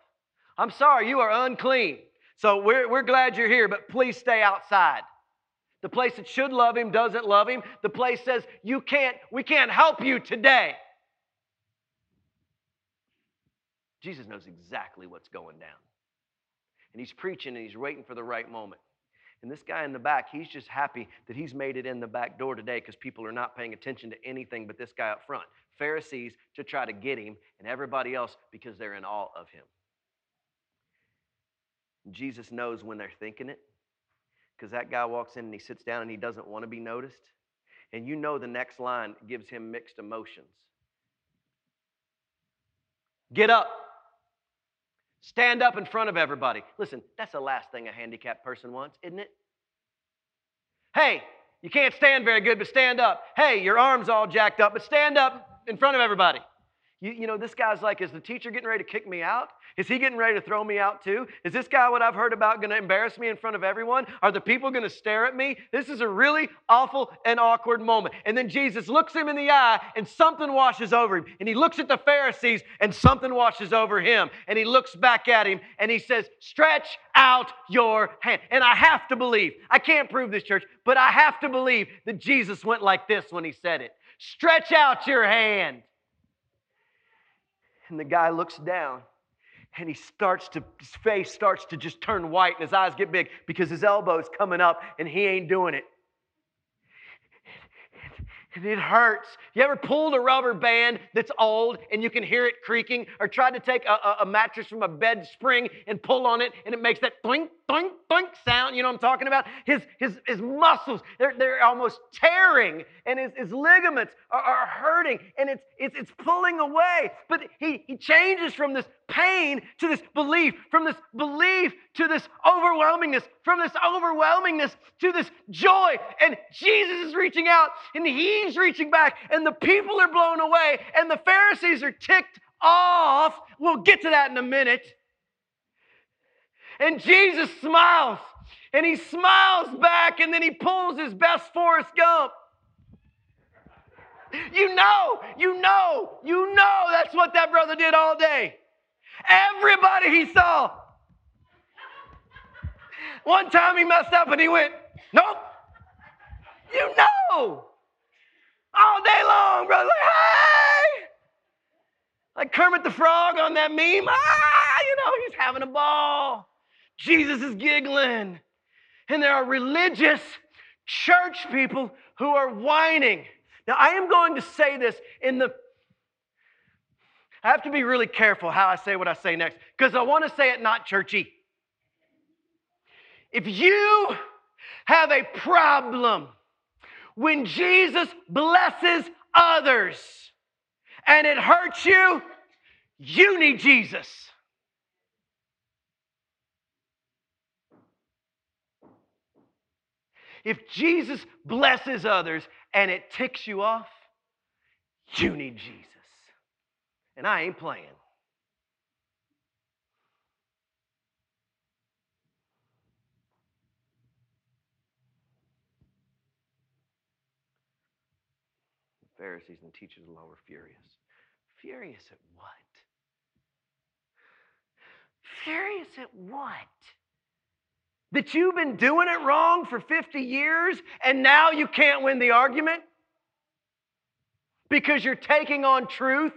I'm 0.57 0.71
sorry, 0.71 1.07
you 1.07 1.19
are 1.19 1.45
unclean. 1.45 1.99
So 2.39 2.61
we're, 2.63 2.89
we're 2.89 3.03
glad 3.03 3.35
you're 3.35 3.49
here, 3.49 3.67
but 3.67 3.89
please 3.89 4.15
stay 4.15 4.41
outside. 4.41 5.01
The 5.81 5.89
place 5.89 6.15
that 6.15 6.27
should 6.27 6.53
love 6.53 6.77
him 6.77 6.89
doesn't 6.89 7.25
love 7.25 7.49
him. 7.49 7.61
The 7.81 7.89
place 7.89 8.21
says, 8.23 8.43
you 8.63 8.79
can't, 8.79 9.17
we 9.29 9.43
can't 9.43 9.69
help 9.69 10.01
you 10.01 10.19
today. 10.19 10.75
Jesus 14.01 14.25
knows 14.25 14.47
exactly 14.47 15.05
what's 15.05 15.27
going 15.27 15.59
down. 15.59 15.69
And 16.93 17.01
he's 17.01 17.11
preaching 17.11 17.57
and 17.57 17.65
he's 17.65 17.75
waiting 17.75 18.05
for 18.05 18.15
the 18.15 18.23
right 18.23 18.49
moment. 18.49 18.79
And 19.41 19.51
this 19.51 19.63
guy 19.67 19.83
in 19.83 19.91
the 19.91 19.99
back, 19.99 20.27
he's 20.31 20.47
just 20.47 20.69
happy 20.69 21.09
that 21.27 21.35
he's 21.35 21.53
made 21.53 21.75
it 21.75 21.85
in 21.85 21.99
the 21.99 22.07
back 22.07 22.39
door 22.39 22.55
today 22.55 22.79
because 22.79 22.95
people 22.95 23.25
are 23.25 23.33
not 23.33 23.55
paying 23.55 23.73
attention 23.73 24.09
to 24.11 24.15
anything 24.25 24.65
but 24.65 24.77
this 24.77 24.93
guy 24.97 25.09
up 25.09 25.25
front. 25.27 25.45
Pharisees 25.77 26.33
to 26.55 26.63
try 26.63 26.85
to 26.85 26.93
get 26.93 27.17
him, 27.17 27.35
and 27.59 27.67
everybody 27.67 28.15
else 28.15 28.35
because 28.51 28.77
they're 28.77 28.95
in 28.95 29.05
awe 29.05 29.27
of 29.37 29.49
him. 29.49 29.63
Jesus 32.11 32.51
knows 32.51 32.83
when 32.83 32.97
they're 32.97 33.11
thinking 33.19 33.49
it 33.49 33.59
because 34.55 34.71
that 34.71 34.91
guy 34.91 35.05
walks 35.05 35.35
in 35.35 35.45
and 35.45 35.53
he 35.53 35.59
sits 35.59 35.83
down 35.83 36.01
and 36.01 36.11
he 36.11 36.17
doesn't 36.17 36.47
want 36.47 36.63
to 36.63 36.67
be 36.67 36.79
noticed. 36.79 37.23
And 37.93 38.07
you 38.07 38.15
know 38.15 38.37
the 38.37 38.47
next 38.47 38.79
line 38.79 39.15
gives 39.27 39.49
him 39.49 39.71
mixed 39.71 39.99
emotions. 39.99 40.47
Get 43.33 43.49
up. 43.49 43.69
Stand 45.21 45.61
up 45.61 45.77
in 45.77 45.85
front 45.85 46.09
of 46.09 46.17
everybody. 46.17 46.63
Listen, 46.77 47.01
that's 47.17 47.33
the 47.33 47.39
last 47.39 47.71
thing 47.71 47.87
a 47.87 47.91
handicapped 47.91 48.43
person 48.43 48.71
wants, 48.71 48.97
isn't 49.03 49.19
it? 49.19 49.29
Hey, 50.93 51.21
you 51.61 51.69
can't 51.69 51.93
stand 51.93 52.25
very 52.25 52.41
good, 52.41 52.57
but 52.57 52.67
stand 52.67 52.99
up. 52.99 53.21
Hey, 53.35 53.61
your 53.61 53.77
arm's 53.77 54.09
all 54.09 54.27
jacked 54.27 54.59
up, 54.59 54.73
but 54.73 54.83
stand 54.83 55.17
up 55.17 55.63
in 55.67 55.77
front 55.77 55.95
of 55.95 56.01
everybody. 56.01 56.39
You, 57.01 57.11
you 57.11 57.27
know, 57.27 57.37
this 57.37 57.55
guy's 57.55 57.81
like, 57.81 58.01
is 58.01 58.11
the 58.11 58.19
teacher 58.19 58.51
getting 58.51 58.67
ready 58.67 58.83
to 58.83 58.89
kick 58.89 59.07
me 59.07 59.21
out? 59.21 59.49
Is 59.77 59.87
he 59.87 59.99
getting 59.99 60.17
ready 60.17 60.35
to 60.35 60.41
throw 60.41 60.61
me 60.63 60.79
out 60.79 61.01
too? 61.01 61.27
Is 61.45 61.53
this 61.53 61.69
guy 61.69 61.87
what 61.87 62.01
I've 62.01 62.15
heard 62.15 62.33
about 62.33 62.57
going 62.59 62.71
to 62.71 62.77
embarrass 62.77 63.17
me 63.17 63.29
in 63.29 63.37
front 63.37 63.55
of 63.55 63.63
everyone? 63.63 64.05
Are 64.21 64.33
the 64.33 64.41
people 64.41 64.69
going 64.69 64.83
to 64.83 64.89
stare 64.89 65.25
at 65.25 65.33
me? 65.33 65.57
This 65.71 65.87
is 65.87 66.01
a 66.01 66.07
really 66.07 66.49
awful 66.67 67.11
and 67.23 67.39
awkward 67.39 67.81
moment. 67.81 68.15
And 68.25 68.37
then 68.37 68.49
Jesus 68.49 68.89
looks 68.89 69.13
him 69.13 69.29
in 69.29 69.37
the 69.37 69.49
eye 69.49 69.79
and 69.95 70.05
something 70.05 70.51
washes 70.51 70.91
over 70.91 71.17
him. 71.17 71.25
And 71.39 71.47
he 71.47 71.55
looks 71.55 71.79
at 71.79 71.87
the 71.87 71.97
Pharisees 71.97 72.61
and 72.81 72.93
something 72.93 73.33
washes 73.33 73.71
over 73.71 74.01
him. 74.01 74.29
And 74.49 74.57
he 74.57 74.65
looks 74.65 74.93
back 74.93 75.29
at 75.29 75.47
him 75.47 75.61
and 75.77 75.89
he 75.89 75.99
says, 75.99 76.25
Stretch 76.41 76.97
out 77.15 77.47
your 77.69 78.09
hand. 78.19 78.41
And 78.51 78.61
I 78.61 78.75
have 78.75 79.07
to 79.07 79.15
believe, 79.15 79.53
I 79.69 79.79
can't 79.79 80.09
prove 80.09 80.31
this, 80.31 80.43
church, 80.43 80.65
but 80.83 80.97
I 80.97 81.11
have 81.11 81.39
to 81.39 81.49
believe 81.49 81.87
that 82.05 82.19
Jesus 82.19 82.65
went 82.65 82.81
like 82.81 83.07
this 83.07 83.25
when 83.29 83.45
he 83.45 83.53
said 83.53 83.79
it 83.79 83.91
Stretch 84.17 84.73
out 84.73 85.07
your 85.07 85.25
hand. 85.25 85.83
And 87.89 87.99
the 87.99 88.03
guy 88.03 88.29
looks 88.29 88.57
down 88.57 89.01
and 89.77 89.87
he 89.87 89.95
starts 89.95 90.49
to, 90.49 90.63
his 90.79 90.89
face 91.03 91.31
starts 91.31 91.65
to 91.65 91.77
just 91.77 92.01
turn 92.01 92.31
white 92.31 92.53
and 92.59 92.67
his 92.67 92.73
eyes 92.73 92.93
get 92.95 93.11
big 93.11 93.29
because 93.45 93.69
his 93.69 93.83
elbow's 93.83 94.29
coming 94.37 94.61
up 94.61 94.81
and 94.97 95.07
he 95.07 95.25
ain't 95.25 95.47
doing 95.47 95.73
it. 95.73 95.83
And 98.55 98.65
it 98.65 98.79
hurts. 98.79 99.29
You 99.53 99.61
ever 99.61 99.75
pulled 99.75 100.15
a 100.15 100.19
rubber 100.19 100.53
band 100.55 100.99
that's 101.13 101.31
old 101.37 101.77
and 101.91 102.01
you 102.01 102.09
can 102.09 102.23
hear 102.23 102.47
it 102.47 102.55
creaking, 102.65 103.05
or 103.19 103.27
tried 103.27 103.51
to 103.51 103.59
take 103.59 103.85
a, 103.85 103.91
a, 103.91 104.17
a, 104.21 104.25
mattress 104.25 104.67
from 104.67 104.81
a 104.81 104.87
bed 104.87 105.27
spring 105.31 105.69
and 105.85 106.01
pull 106.01 106.25
on 106.25 106.41
it 106.41 106.51
and 106.65 106.73
it 106.73 106.81
makes 106.81 106.99
that 106.99 107.13
thunk, 107.23 107.51
thunk, 107.69 107.93
thunk 108.09 108.29
sound? 108.43 108.75
You 108.75 108.81
know 108.81 108.89
what 108.89 108.95
I'm 108.95 108.99
talking 108.99 109.27
about? 109.27 109.45
His, 109.65 109.81
his, 109.99 110.17
his 110.25 110.41
muscles, 110.41 111.01
they're, 111.19 111.33
they're 111.37 111.63
almost 111.63 111.99
tearing, 112.13 112.83
and 113.05 113.19
his, 113.19 113.31
his 113.37 113.51
ligaments 113.53 114.11
are, 114.31 114.41
are 114.41 114.65
hurting, 114.65 115.19
and 115.37 115.49
it's, 115.49 115.63
it's, 115.77 115.95
it's 115.97 116.11
pulling 116.17 116.59
away. 116.59 117.11
But 117.29 117.41
he, 117.59 117.83
he 117.85 117.95
changes 117.95 118.53
from 118.53 118.73
this 118.73 118.85
pain 119.07 119.61
to 119.79 119.87
this 119.87 120.01
belief, 120.15 120.55
from 120.71 120.83
this 120.83 120.95
belief 121.15 121.73
to 121.95 122.07
this 122.07 122.27
overwhelmingness, 122.45 123.23
from 123.43 123.59
this 123.59 123.71
overwhelmingness 123.71 124.71
to 125.01 125.11
this 125.11 125.29
joy. 125.51 125.95
And 126.19 126.35
Jesus 126.51 127.07
is 127.07 127.15
reaching 127.15 127.47
out 127.47 127.69
and 127.93 128.05
he's 128.05 128.57
reaching 128.57 128.89
back, 128.89 129.17
and 129.29 129.45
the 129.45 129.51
people 129.51 129.99
are 130.01 130.11
blown 130.11 130.39
away, 130.39 130.79
and 130.97 131.09
the 131.09 131.19
Pharisees 131.23 131.83
are 131.83 131.91
ticked 131.91 132.39
off. 132.61 133.39
We'll 133.59 133.83
get 133.83 134.01
to 134.01 134.09
that 134.09 134.31
in 134.31 134.37
a 134.37 134.43
minute. 134.43 134.85
And 136.79 136.99
Jesus 136.99 137.49
smiles. 137.61 138.19
And 138.73 138.85
he 138.85 138.95
smiles 138.95 139.69
back 139.79 140.19
and 140.19 140.33
then 140.33 140.41
he 140.41 140.51
pulls 140.51 140.97
his 140.97 141.13
best 141.13 141.51
Forrest 141.53 141.89
Gump. 141.95 142.31
You 144.53 144.75
know, 144.75 145.21
you 145.37 145.59
know, 145.59 146.19
you 146.23 146.53
know 146.53 146.85
that's 146.91 147.15
what 147.15 147.33
that 147.33 147.51
brother 147.51 147.75
did 147.75 147.93
all 147.95 148.15
day. 148.15 148.55
Everybody 149.27 150.09
he 150.09 150.31
saw. 150.31 150.71
One 153.23 153.49
time 153.49 153.77
he 153.77 153.83
messed 153.83 154.13
up 154.13 154.27
and 154.29 154.39
he 154.39 154.47
went, 154.47 154.73
Nope. 155.13 155.37
You 156.73 156.93
know. 156.95 157.65
All 158.73 159.03
day 159.03 159.21
long, 159.27 159.67
brother. 159.67 159.85
Like, 159.85 160.09
hey! 160.09 161.05
Like 162.35 162.53
Kermit 162.53 162.83
the 162.83 162.91
Frog 162.91 163.37
on 163.39 163.55
that 163.55 163.71
meme. 163.71 164.07
Ah, 164.07 164.77
you 164.87 164.95
know, 164.95 165.11
he's 165.25 165.35
having 165.37 165.63
a 165.63 165.65
ball. 165.65 166.48
Jesus 166.99 167.41
is 167.41 167.55
giggling. 167.55 168.39
And 169.07 169.23
there 169.23 169.33
are 169.33 169.45
religious 169.45 170.21
church 170.85 171.47
people 171.51 171.91
who 172.17 172.27
are 172.27 172.49
whining. 172.49 173.25
Now, 173.67 173.75
I 173.79 173.89
am 173.89 174.09
going 174.09 174.35
to 174.35 174.41
say 174.41 174.77
this 174.77 174.95
in 175.21 175.39
the 175.39 175.53
I 177.41 177.51
have 177.51 177.63
to 177.63 177.71
be 177.71 177.83
really 177.83 178.07
careful 178.07 178.51
how 178.51 178.67
I 178.67 178.75
say 178.75 178.97
what 178.97 179.07
I 179.07 179.13
say 179.13 179.37
next 179.37 179.57
because 179.77 179.95
I 179.95 180.01
want 180.01 180.27
to 180.27 180.35
say 180.35 180.51
it 180.51 180.61
not 180.61 180.85
churchy. 180.85 181.31
If 183.31 183.47
you 183.47 184.09
have 184.85 185.09
a 185.11 185.23
problem 185.23 186.27
when 187.15 187.45
Jesus 187.45 188.09
blesses 188.27 189.05
others 189.33 189.97
and 191.07 191.25
it 191.25 191.37
hurts 191.37 191.85
you, 191.85 192.21
you 192.97 193.39
need 193.39 193.59
Jesus. 193.59 194.07
If 200.49 200.67
Jesus 200.67 201.23
blesses 201.45 202.07
others 202.07 202.41
and 202.73 202.89
it 202.89 203.03
ticks 203.15 203.45
you 203.45 203.61
off, 203.61 203.85
you 205.17 205.35
need 205.35 205.57
Jesus. 205.57 205.85
And 207.15 207.27
I 207.27 207.43
ain't 207.43 207.59
playing. 207.59 207.83
The 219.03 219.23
Pharisees 219.23 219.59
and 219.61 219.71
teachers 219.75 220.01
of 220.07 220.15
law 220.15 220.25
were 220.27 220.39
furious. 220.47 220.73
Furious 221.61 222.05
at 222.11 222.17
what? 222.35 222.47
Furious 225.43 225.89
at 225.99 226.11
what? 226.15 226.49
That 228.11 228.33
you've 228.33 228.55
been 228.55 228.75
doing 228.75 229.07
it 229.07 229.23
wrong 229.23 229.65
for 229.65 229.79
50 229.79 230.19
years 230.19 230.77
and 231.03 231.21
now 231.21 231.51
you 231.51 231.67
can't 231.67 232.03
win 232.03 232.19
the 232.19 232.31
argument? 232.31 232.81
Because 234.69 235.03
you're 235.03 235.15
taking 235.15 235.65
on 235.65 235.87
truth? 235.87 236.33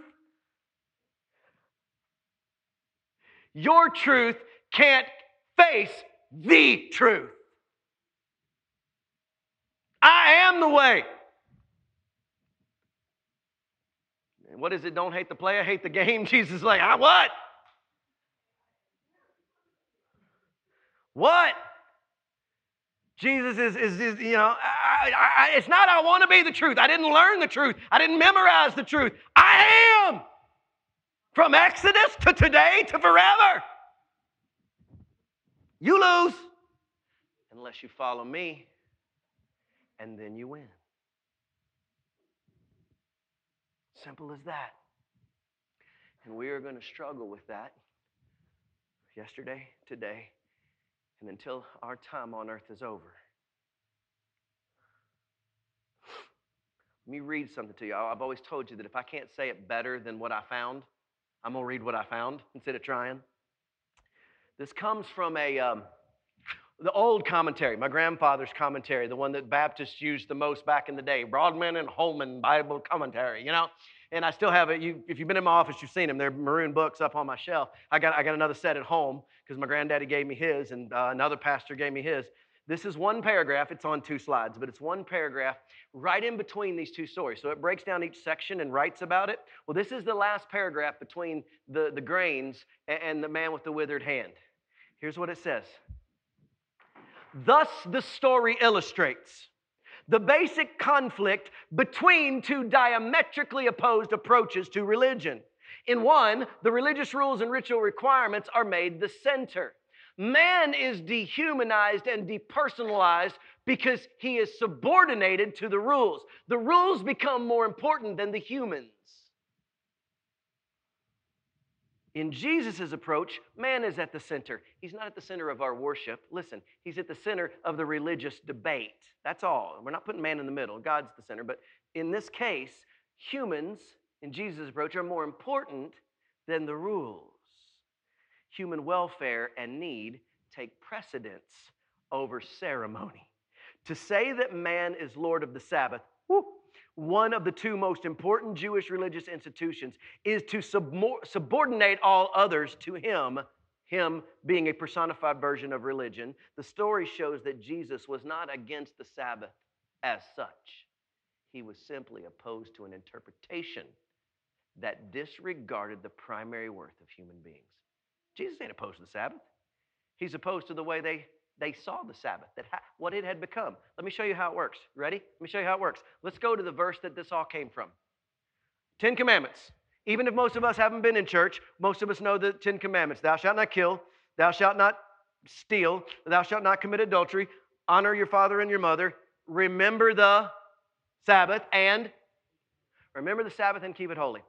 Your 3.53 3.89
truth 3.89 4.37
can't 4.71 5.07
face 5.57 5.91
the 6.31 6.89
truth. 6.91 7.29
I 10.01 10.33
am 10.47 10.59
the 10.59 10.69
way. 10.69 11.03
And 14.51 14.61
what 14.61 14.73
is 14.73 14.83
it? 14.85 14.93
Don't 14.93 15.13
hate 15.13 15.29
the 15.29 15.35
player, 15.35 15.63
hate 15.63 15.81
the 15.81 15.89
game. 15.89 16.25
Jesus 16.27 16.57
is 16.57 16.63
like, 16.63 16.81
I 16.81 16.95
what? 16.95 17.31
What? 21.13 21.53
Jesus 23.17 23.57
is, 23.57 23.75
is, 23.75 23.99
is 23.99 24.19
you 24.19 24.33
know, 24.33 24.55
I, 24.61 25.11
I, 25.15 25.49
it's 25.55 25.67
not 25.67 25.87
I 25.87 26.01
want 26.01 26.23
to 26.23 26.27
be 26.27 26.43
the 26.43 26.51
truth. 26.51 26.77
I 26.77 26.87
didn't 26.87 27.11
learn 27.11 27.39
the 27.39 27.47
truth. 27.47 27.75
I 27.91 27.99
didn't 27.99 28.17
memorize 28.17 28.73
the 28.75 28.83
truth. 28.83 29.13
I 29.35 30.09
am. 30.09 30.21
From 31.33 31.55
Exodus 31.55 32.15
to 32.21 32.33
today 32.33 32.83
to 32.89 32.99
forever. 32.99 33.63
You 35.79 35.99
lose 35.99 36.33
unless 37.55 37.81
you 37.81 37.89
follow 37.97 38.23
me, 38.23 38.67
and 39.99 40.17
then 40.17 40.35
you 40.35 40.47
win. 40.47 40.67
Simple 44.03 44.31
as 44.33 44.39
that. 44.45 44.71
And 46.25 46.35
we 46.35 46.49
are 46.49 46.59
going 46.59 46.75
to 46.75 46.85
struggle 46.85 47.29
with 47.29 47.45
that 47.47 47.73
yesterday, 49.15 49.67
today, 49.87 50.29
and 51.23 51.29
until 51.29 51.65
our 51.81 51.95
time 51.95 52.33
on 52.33 52.49
earth 52.49 52.69
is 52.69 52.81
over. 52.81 53.13
Let 57.07 57.11
me 57.11 57.21
read 57.21 57.49
something 57.53 57.75
to 57.79 57.85
you. 57.85 57.95
I've 57.95 58.21
always 58.21 58.41
told 58.41 58.69
you 58.69 58.75
that 58.75 58.85
if 58.85 58.95
I 58.95 59.03
can't 59.03 59.29
say 59.33 59.47
it 59.47 59.67
better 59.67 60.01
than 60.01 60.19
what 60.19 60.33
I 60.33 60.41
found, 60.49 60.83
I'm 61.45 61.53
going 61.53 61.63
to 61.63 61.67
read 61.67 61.81
what 61.81 61.95
I 61.95 62.03
found 62.03 62.41
instead 62.55 62.75
of 62.75 62.83
trying. 62.83 63.21
This 64.59 64.73
comes 64.73 65.05
from 65.15 65.37
a. 65.37 65.59
Um, 65.59 65.83
the 66.81 66.91
old 66.91 67.25
commentary, 67.25 67.77
my 67.77 67.87
grandfather's 67.87 68.49
commentary, 68.57 69.07
the 69.07 69.15
one 69.15 69.31
that 69.31 69.49
Baptists 69.49 70.01
used 70.01 70.27
the 70.27 70.35
most 70.35 70.65
back 70.65 70.89
in 70.89 70.97
the 70.97 71.01
day, 71.01 71.23
Broadman 71.23 71.77
and 71.77 71.87
Holman 71.87 72.41
Bible 72.41 72.81
commentary, 72.81 73.45
you 73.45 73.53
know. 73.53 73.67
And 74.11 74.25
I 74.25 74.31
still 74.31 74.51
have 74.51 74.69
it. 74.69 74.81
You, 74.81 75.01
if 75.07 75.17
you've 75.17 75.27
been 75.27 75.37
in 75.37 75.45
my 75.45 75.51
office, 75.51 75.77
you've 75.81 75.91
seen 75.91 76.07
them. 76.07 76.17
They're 76.17 76.31
maroon 76.31 76.73
books 76.73 76.99
up 76.99 77.15
on 77.15 77.25
my 77.25 77.37
shelf. 77.37 77.69
I 77.89 77.99
got, 77.99 78.15
I 78.15 78.23
got 78.23 78.33
another 78.33 78.53
set 78.53 78.75
at 78.75 78.83
home 78.83 79.21
because 79.45 79.59
my 79.59 79.67
granddaddy 79.67 80.05
gave 80.05 80.25
me 80.27 80.35
his, 80.35 80.71
and 80.71 80.91
uh, 80.93 81.09
another 81.11 81.37
pastor 81.37 81.75
gave 81.75 81.93
me 81.93 82.01
his. 82.01 82.25
This 82.65 82.85
is 82.85 82.97
one 82.97 83.21
paragraph. 83.21 83.71
It's 83.71 83.83
on 83.83 84.01
two 84.01 84.17
slides, 84.17 84.57
but 84.57 84.69
it's 84.69 84.79
one 84.79 85.03
paragraph 85.03 85.57
right 85.93 86.23
in 86.23 86.37
between 86.37 86.77
these 86.77 86.91
two 86.91 87.05
stories. 87.05 87.39
So 87.41 87.49
it 87.49 87.59
breaks 87.59 87.83
down 87.83 88.03
each 88.03 88.23
section 88.23 88.61
and 88.61 88.71
writes 88.71 89.01
about 89.01 89.29
it. 89.29 89.39
Well, 89.67 89.75
this 89.75 89.91
is 89.91 90.05
the 90.05 90.13
last 90.13 90.47
paragraph 90.49 90.95
between 90.99 91.43
the, 91.67 91.91
the 91.93 91.99
grains 91.99 92.63
and 92.87 93.21
the 93.21 93.27
man 93.27 93.51
with 93.51 93.65
the 93.65 93.71
withered 93.71 94.03
hand. 94.03 94.31
Here's 94.99 95.17
what 95.17 95.29
it 95.29 95.37
says 95.39 95.65
Thus, 97.45 97.67
the 97.85 98.01
story 98.01 98.57
illustrates 98.61 99.49
the 100.07 100.19
basic 100.19 100.77
conflict 100.79 101.49
between 101.75 102.41
two 102.41 102.65
diametrically 102.65 103.67
opposed 103.67 104.13
approaches 104.13 104.69
to 104.69 104.83
religion. 104.83 105.41
In 105.87 106.01
one, 106.01 106.45
the 106.61 106.71
religious 106.71 107.13
rules 107.13 107.41
and 107.41 107.51
ritual 107.51 107.81
requirements 107.81 108.49
are 108.53 108.63
made 108.63 108.99
the 108.99 109.09
center. 109.09 109.73
Man 110.17 110.73
is 110.73 111.01
dehumanized 111.01 112.07
and 112.07 112.27
depersonalized 112.27 113.33
because 113.65 114.07
he 114.19 114.37
is 114.37 114.57
subordinated 114.59 115.55
to 115.57 115.69
the 115.69 115.79
rules. 115.79 116.21
The 116.47 116.57
rules 116.57 117.01
become 117.01 117.47
more 117.47 117.65
important 117.65 118.17
than 118.17 118.31
the 118.31 118.39
humans. 118.39 118.89
In 122.15 122.31
Jesus' 122.31 122.91
approach, 122.91 123.41
man 123.57 123.83
is 123.83 123.97
at 123.97 124.11
the 124.13 124.19
center. 124.19 124.61
He's 124.81 124.93
not 124.93 125.07
at 125.07 125.15
the 125.15 125.21
center 125.21 125.49
of 125.49 125.61
our 125.61 125.73
worship. 125.73 126.21
Listen, 126.31 126.61
he's 126.83 126.99
at 126.99 127.07
the 127.07 127.15
center 127.15 127.51
of 127.65 127.75
the 127.75 127.85
religious 127.85 128.39
debate. 128.45 128.91
That's 129.23 129.43
all. 129.43 129.81
We're 129.83 129.91
not 129.91 130.05
putting 130.05 130.21
man 130.21 130.39
in 130.39 130.45
the 130.45 130.51
middle, 130.51 130.77
God's 130.77 131.09
the 131.17 131.23
center. 131.23 131.43
But 131.43 131.59
in 131.95 132.11
this 132.11 132.29
case, 132.29 132.71
humans, 133.17 133.79
in 134.23 134.31
Jesus' 134.31 134.69
approach, 134.69 134.95
are 134.95 135.03
more 135.03 135.25
important 135.25 135.93
than 136.47 136.65
the 136.65 136.75
rules. 136.75 137.19
Human 138.49 138.85
welfare 138.85 139.51
and 139.57 139.79
need 139.79 140.21
take 140.55 140.79
precedence 140.79 141.53
over 142.11 142.39
ceremony. 142.39 143.27
To 143.85 143.95
say 143.95 144.31
that 144.31 144.55
man 144.55 144.95
is 144.97 145.17
Lord 145.17 145.43
of 145.43 145.53
the 145.53 145.59
Sabbath, 145.59 146.01
whoo, 146.29 146.45
one 146.95 147.33
of 147.33 147.43
the 147.43 147.51
two 147.51 147.75
most 147.75 148.05
important 148.05 148.55
Jewish 148.55 148.89
religious 148.89 149.27
institutions 149.27 149.95
is 150.23 150.41
to 150.43 150.61
subordinate 150.61 151.99
all 152.01 152.31
others 152.33 152.77
to 152.81 152.93
him, 152.93 153.39
him 153.87 154.23
being 154.45 154.67
a 154.69 154.73
personified 154.73 155.41
version 155.41 155.73
of 155.73 155.83
religion. 155.83 156.33
The 156.55 156.63
story 156.63 157.05
shows 157.05 157.43
that 157.43 157.61
Jesus 157.61 158.07
was 158.07 158.23
not 158.23 158.53
against 158.53 158.97
the 158.97 159.03
Sabbath 159.03 159.51
as 160.01 160.21
such, 160.33 160.87
he 161.51 161.61
was 161.61 161.77
simply 161.77 162.23
opposed 162.25 162.73
to 162.75 162.85
an 162.85 162.93
interpretation 162.93 163.83
that 164.81 165.11
disregarded 165.11 165.99
the 166.01 166.09
primary 166.09 166.69
worth 166.69 166.99
of 167.01 167.09
human 167.09 167.35
beings. 167.43 167.59
Jesus 168.35 168.57
ain't 168.61 168.71
opposed 168.71 168.97
to 168.97 169.03
the 169.03 169.11
Sabbath. 169.11 169.41
He's 170.17 170.33
opposed 170.33 170.67
to 170.67 170.73
the 170.73 170.83
way 170.83 171.01
they 171.01 171.25
they 171.59 171.71
saw 171.71 172.01
the 172.03 172.13
Sabbath, 172.13 172.49
that 172.55 172.65
ha- 172.71 172.81
what 172.97 173.13
it 173.13 173.23
had 173.23 173.39
become. 173.39 173.75
Let 173.97 174.05
me 174.05 174.11
show 174.11 174.23
you 174.23 174.33
how 174.33 174.49
it 174.49 174.55
works. 174.55 174.79
Ready? 174.95 175.17
Let 175.17 175.41
me 175.41 175.47
show 175.47 175.59
you 175.59 175.65
how 175.65 175.75
it 175.75 175.79
works. 175.79 176.01
Let's 176.23 176.39
go 176.39 176.55
to 176.55 176.63
the 176.63 176.71
verse 176.71 176.97
that 177.03 177.15
this 177.15 177.31
all 177.31 177.45
came 177.45 177.69
from. 177.69 177.89
Ten 178.99 179.15
Commandments. 179.15 179.71
Even 180.05 180.27
if 180.27 180.33
most 180.33 180.55
of 180.55 180.63
us 180.63 180.75
haven't 180.75 181.01
been 181.01 181.15
in 181.15 181.25
church, 181.25 181.61
most 181.79 182.01
of 182.01 182.09
us 182.09 182.19
know 182.19 182.37
the 182.37 182.53
Ten 182.53 182.79
Commandments. 182.79 183.21
Thou 183.21 183.35
shalt 183.35 183.55
not 183.55 183.71
kill, 183.71 184.01
thou 184.37 184.51
shalt 184.51 184.77
not 184.77 184.97
steal, 185.47 186.03
thou 186.25 186.41
shalt 186.41 186.63
not 186.63 186.81
commit 186.81 186.99
adultery, 186.99 187.47
honor 187.87 188.13
your 188.13 188.25
father 188.25 188.59
and 188.59 188.69
your 188.69 188.79
mother, 188.79 189.13
remember 189.47 190.13
the 190.13 190.49
Sabbath, 191.25 191.61
and 191.71 192.11
remember 193.15 193.43
the 193.43 193.51
Sabbath 193.51 193.83
and 193.83 193.95
keep 193.95 194.11
it 194.11 194.17
holy. 194.17 194.41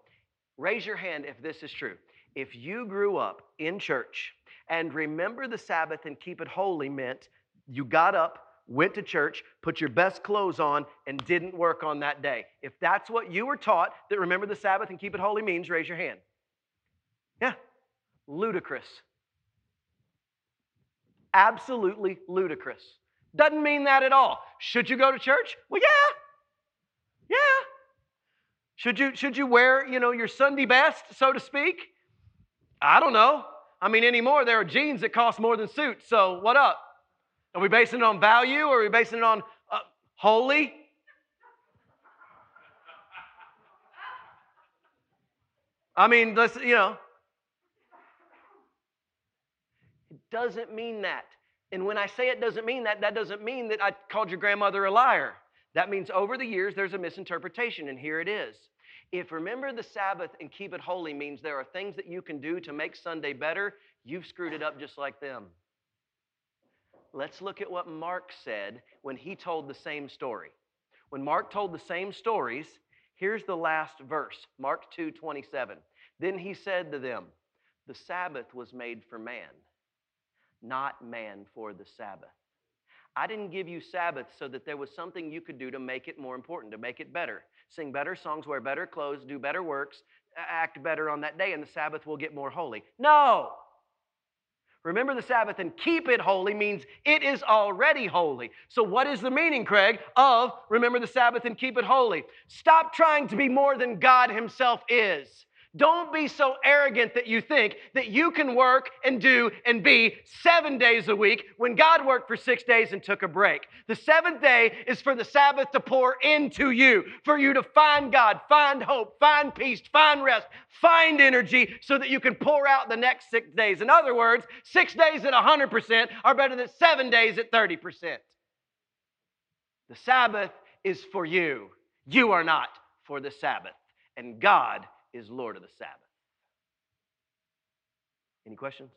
Raise 0.59 0.87
your 0.87 0.97
hand 0.97 1.25
if 1.27 1.43
this 1.43 1.62
is 1.62 1.73
true. 1.73 1.97
If 2.35 2.55
you 2.57 2.87
grew 2.87 3.17
up 3.17 3.43
in 3.59 3.79
church 3.79 4.35
And 4.69 4.95
remember 4.95 5.47
the 5.49 5.59
Sabbath 5.59 6.07
and 6.07 6.19
keep 6.19 6.40
it 6.40 6.49
holy 6.49 6.88
meant 6.88 7.29
you 7.69 7.85
got 7.85 8.14
up, 8.14 8.38
went 8.67 8.95
to 8.95 9.03
church, 9.03 9.43
put 9.62 9.81
your 9.81 9.90
best 9.90 10.23
clothes 10.23 10.61
on, 10.61 10.87
and 11.07 11.25
didn't 11.27 11.55
work 11.55 11.83
on 11.83 12.01
that 12.01 12.23
day. 12.23 12.47
If 12.62 12.73
that's 12.81 13.11
what 13.11 13.31
you 13.31 13.47
were 13.47 13.57
taught, 13.57 13.90
that 14.11 14.19
remember 14.19 14.47
the 14.47 14.57
Sabbath 14.57 14.90
and 14.90 14.99
keep 14.99 15.14
it 15.14 15.21
holy 15.21 15.43
means, 15.43 15.69
raise 15.69 15.88
your 15.88 15.99
hand. 15.99 16.19
Yeah, 17.43 17.55
ludicrous. 18.27 18.87
Absolutely 21.35 22.19
ludicrous. 22.29 22.83
Doesn't 23.37 23.62
mean 23.62 23.85
that 23.85 24.03
at 24.03 24.12
all. 24.12 24.40
Should 24.61 24.88
you 24.88 24.97
go 24.97 25.12
to 25.12 25.19
church? 25.19 25.57
Well, 25.69 25.83
yeah. 25.83 26.24
Should 28.85 28.99
you, 28.99 29.16
should 29.16 29.35
you 29.35 29.47
wear, 29.47 29.88
you 29.88 29.99
know, 29.99 30.11
your 30.11 30.29
Sunday 30.29 30.66
best, 30.66 31.16
so 31.16 31.33
to 31.33 31.40
speak? 31.40 31.87
I 32.83 33.01
don't 33.01 33.14
know. 33.14 33.47
I 33.81 33.88
mean, 33.88 34.05
anymore, 34.05 34.44
there 34.44 34.61
are 34.61 34.64
jeans 34.64 35.01
that 35.01 35.14
cost 35.14 35.40
more 35.40 35.57
than 35.57 35.68
suits, 35.68 36.07
so 36.07 36.38
what 36.40 36.59
up? 36.59 36.79
Are 37.55 37.62
we 37.62 37.68
basing 37.68 38.01
it 38.01 38.05
on 38.05 38.20
value 38.20 38.64
or 38.64 38.81
are 38.81 38.83
we 38.83 38.90
basing 38.90 39.20
it 39.20 39.25
on 39.25 39.40
uh, 39.73 39.79
holy? 40.16 40.75
I 45.97 46.07
mean, 46.07 46.35
let's, 46.35 46.55
you 46.57 46.75
know. 46.75 46.99
It 50.11 50.20
doesn't 50.31 50.75
mean 50.75 51.01
that. 51.01 51.25
And 51.73 51.87
when 51.87 51.97
I 51.97 52.05
say 52.05 52.29
it 52.29 52.38
doesn't 52.38 52.66
mean 52.66 52.85
that, 52.85 53.01
that 53.01 53.14
doesn't 53.14 53.42
mean 53.42 53.68
that 53.68 53.83
I 53.83 53.92
called 54.12 54.29
your 54.29 54.38
grandmother 54.38 54.85
a 54.85 54.90
liar. 54.90 55.33
That 55.75 55.88
means 55.88 56.11
over 56.11 56.37
the 56.37 56.44
years 56.44 56.75
there's 56.75 56.92
a 56.92 56.99
misinterpretation, 56.99 57.88
and 57.88 57.99
here 57.99 58.20
it 58.20 58.29
is. 58.29 58.55
If 59.14 59.31
remember 59.31 59.72
the 59.72 59.85
Sabbath 59.85 60.33
and 60.40 60.50
keep 60.50 60.74
it 60.74 60.81
holy 60.81 61.14
means 61.14 61.40
there 61.40 61.55
are 61.55 61.62
things 61.62 61.94
that 61.94 62.09
you 62.09 62.20
can 62.20 62.40
do 62.40 62.59
to 62.59 62.72
make 62.72 62.96
Sunday 62.96 63.33
better, 63.33 63.74
you've 64.05 64.27
screwed 64.27 64.53
it 64.53 64.61
up 64.61 64.77
just 64.77 64.98
like 64.98 65.20
them. 65.20 65.44
Let's 67.12 67.40
look 67.40 67.61
at 67.61 67.70
what 67.70 67.87
Mark 67.87 68.33
said 68.42 68.83
when 69.03 69.16
he 69.16 69.37
told 69.37 69.68
the 69.68 69.74
same 69.74 70.09
story. 70.09 70.50
When 71.11 71.22
Mark 71.22 71.53
told 71.53 71.72
the 71.72 71.79
same 71.79 72.12
stories, 72.12 72.66
here's 73.14 73.44
the 73.44 73.57
last 73.57 74.00
verse, 74.00 74.48
Mark 74.59 74.90
2 74.90 75.12
27. 75.12 75.79
Then 76.18 76.37
he 76.37 76.53
said 76.53 76.90
to 76.90 76.98
them, 76.98 77.27
The 77.87 77.94
Sabbath 77.94 78.53
was 78.53 78.72
made 78.72 79.03
for 79.09 79.20
man, 79.20 79.55
not 80.61 81.05
man 81.09 81.46
for 81.55 81.72
the 81.72 81.87
Sabbath. 81.96 82.35
I 83.14 83.29
didn't 83.29 83.53
give 83.53 83.68
you 83.68 83.81
Sabbath 83.81 84.27
so 84.37 84.48
that 84.48 84.66
there 84.66 84.77
was 84.77 84.90
something 84.90 85.31
you 85.31 85.40
could 85.40 85.61
do 85.61 85.70
to 85.70 85.79
make 85.79 86.09
it 86.09 86.18
more 86.18 86.35
important, 86.35 86.72
to 86.72 86.79
make 86.79 86.98
it 86.98 87.12
better. 87.12 87.44
Sing 87.68 87.92
better 87.92 88.14
songs, 88.14 88.46
wear 88.46 88.61
better 88.61 88.87
clothes, 88.87 89.24
do 89.24 89.38
better 89.38 89.62
works, 89.62 90.03
act 90.37 90.83
better 90.83 91.11
on 91.11 91.20
that 91.22 91.38
day, 91.38 91.53
and 91.53 91.62
the 91.62 91.66
Sabbath 91.66 92.07
will 92.07 92.16
get 92.16 92.35
more 92.35 92.50
holy. 92.50 92.83
No! 92.98 93.50
Remember 94.85 95.14
the 95.14 95.22
Sabbath 95.22 95.61
and 95.61 95.74
keep 95.79 96.09
it 96.09 96.20
holy 96.20 96.53
means 96.53 96.85
it 97.07 97.22
is 97.22 97.42
already 97.42 98.07
holy. 98.07 98.50
So, 98.68 98.83
what 98.83 99.07
is 99.07 99.22
the 99.22 99.31
meaning, 99.31 99.64
Craig, 99.64 99.98
of 100.14 100.53
remember 100.68 101.00
the 101.00 101.07
Sabbath 101.07 101.46
and 101.46 101.57
keep 101.57 101.79
it 101.79 101.85
holy? 101.85 102.24
Stop 102.48 102.92
trying 102.92 103.27
to 103.29 103.37
be 103.37 103.48
more 103.48 103.79
than 103.79 103.98
God 103.98 104.31
Himself 104.31 104.83
is. 104.90 105.46
Don't 105.77 106.13
be 106.13 106.29
so 106.29 106.55
arrogant 106.65 107.15
that 107.15 107.27
you 107.27 107.41
think 107.41 107.77
that 107.95 108.09
you 108.09 108.31
can 108.31 108.55
work 108.55 108.91
and 109.05 109.21
do 109.21 109.51
and 109.67 109.83
be 109.83 110.15
seven 110.41 110.79
days 110.79 111.09
a 111.09 111.17
week 111.17 111.47
when 111.57 111.75
God 111.75 112.07
worked 112.07 112.29
for 112.29 112.37
six 112.37 112.63
days 112.63 112.93
and 112.93 113.03
took 113.03 113.25
a 113.25 113.29
break. 113.29 113.67
The 113.89 113.97
seventh 113.97 114.41
day 114.41 114.73
is 114.87 115.01
for 115.01 115.17
the 115.17 115.25
Sabbath 115.25 115.73
to 115.73 115.81
pour 115.81 116.15
into 116.23 116.71
you, 116.71 117.05
for 117.25 117.37
you 117.37 117.53
to 117.55 117.63
find 117.63 118.13
God, 118.13 118.41
find 118.49 118.85
hope, 118.85 119.19
find 119.19 119.53
peace, 119.53 119.83
find 119.93 120.23
rest, 120.23 120.47
find 120.81 121.21
energy 121.21 121.75
so 121.81 121.99
that 121.99 122.09
you 122.09 122.21
can 122.21 122.37
pour 122.37 122.69
out 122.69 122.89
the 122.89 122.97
next 122.97 123.29
six 123.31 123.51
days. 123.53 123.81
In 123.81 123.91
other 123.91 124.15
words, 124.15 124.47
six 124.63 124.95
days 124.95 125.25
at 125.25 125.33
100% 125.33 126.09
are 126.23 126.35
better 126.37 126.55
than 126.55 126.69
seven 126.79 127.11
days 127.11 127.37
at 127.39 127.51
30%. 127.51 128.19
The 129.89 129.97
Sabbath 129.97 130.53
is 130.85 131.03
for 131.11 131.27
you. 131.27 131.71
You 132.07 132.31
are 132.31 132.45
not 132.45 132.69
for 133.03 133.19
the 133.21 133.33
Sabbath. 133.33 133.73
And 134.17 134.41
God 134.41 134.87
is 135.14 135.31
Lord 135.31 135.57
of 135.57 135.62
the 135.62 135.68
Sabbath. 135.79 135.92
Any 138.46 138.57
questions? 138.57 138.90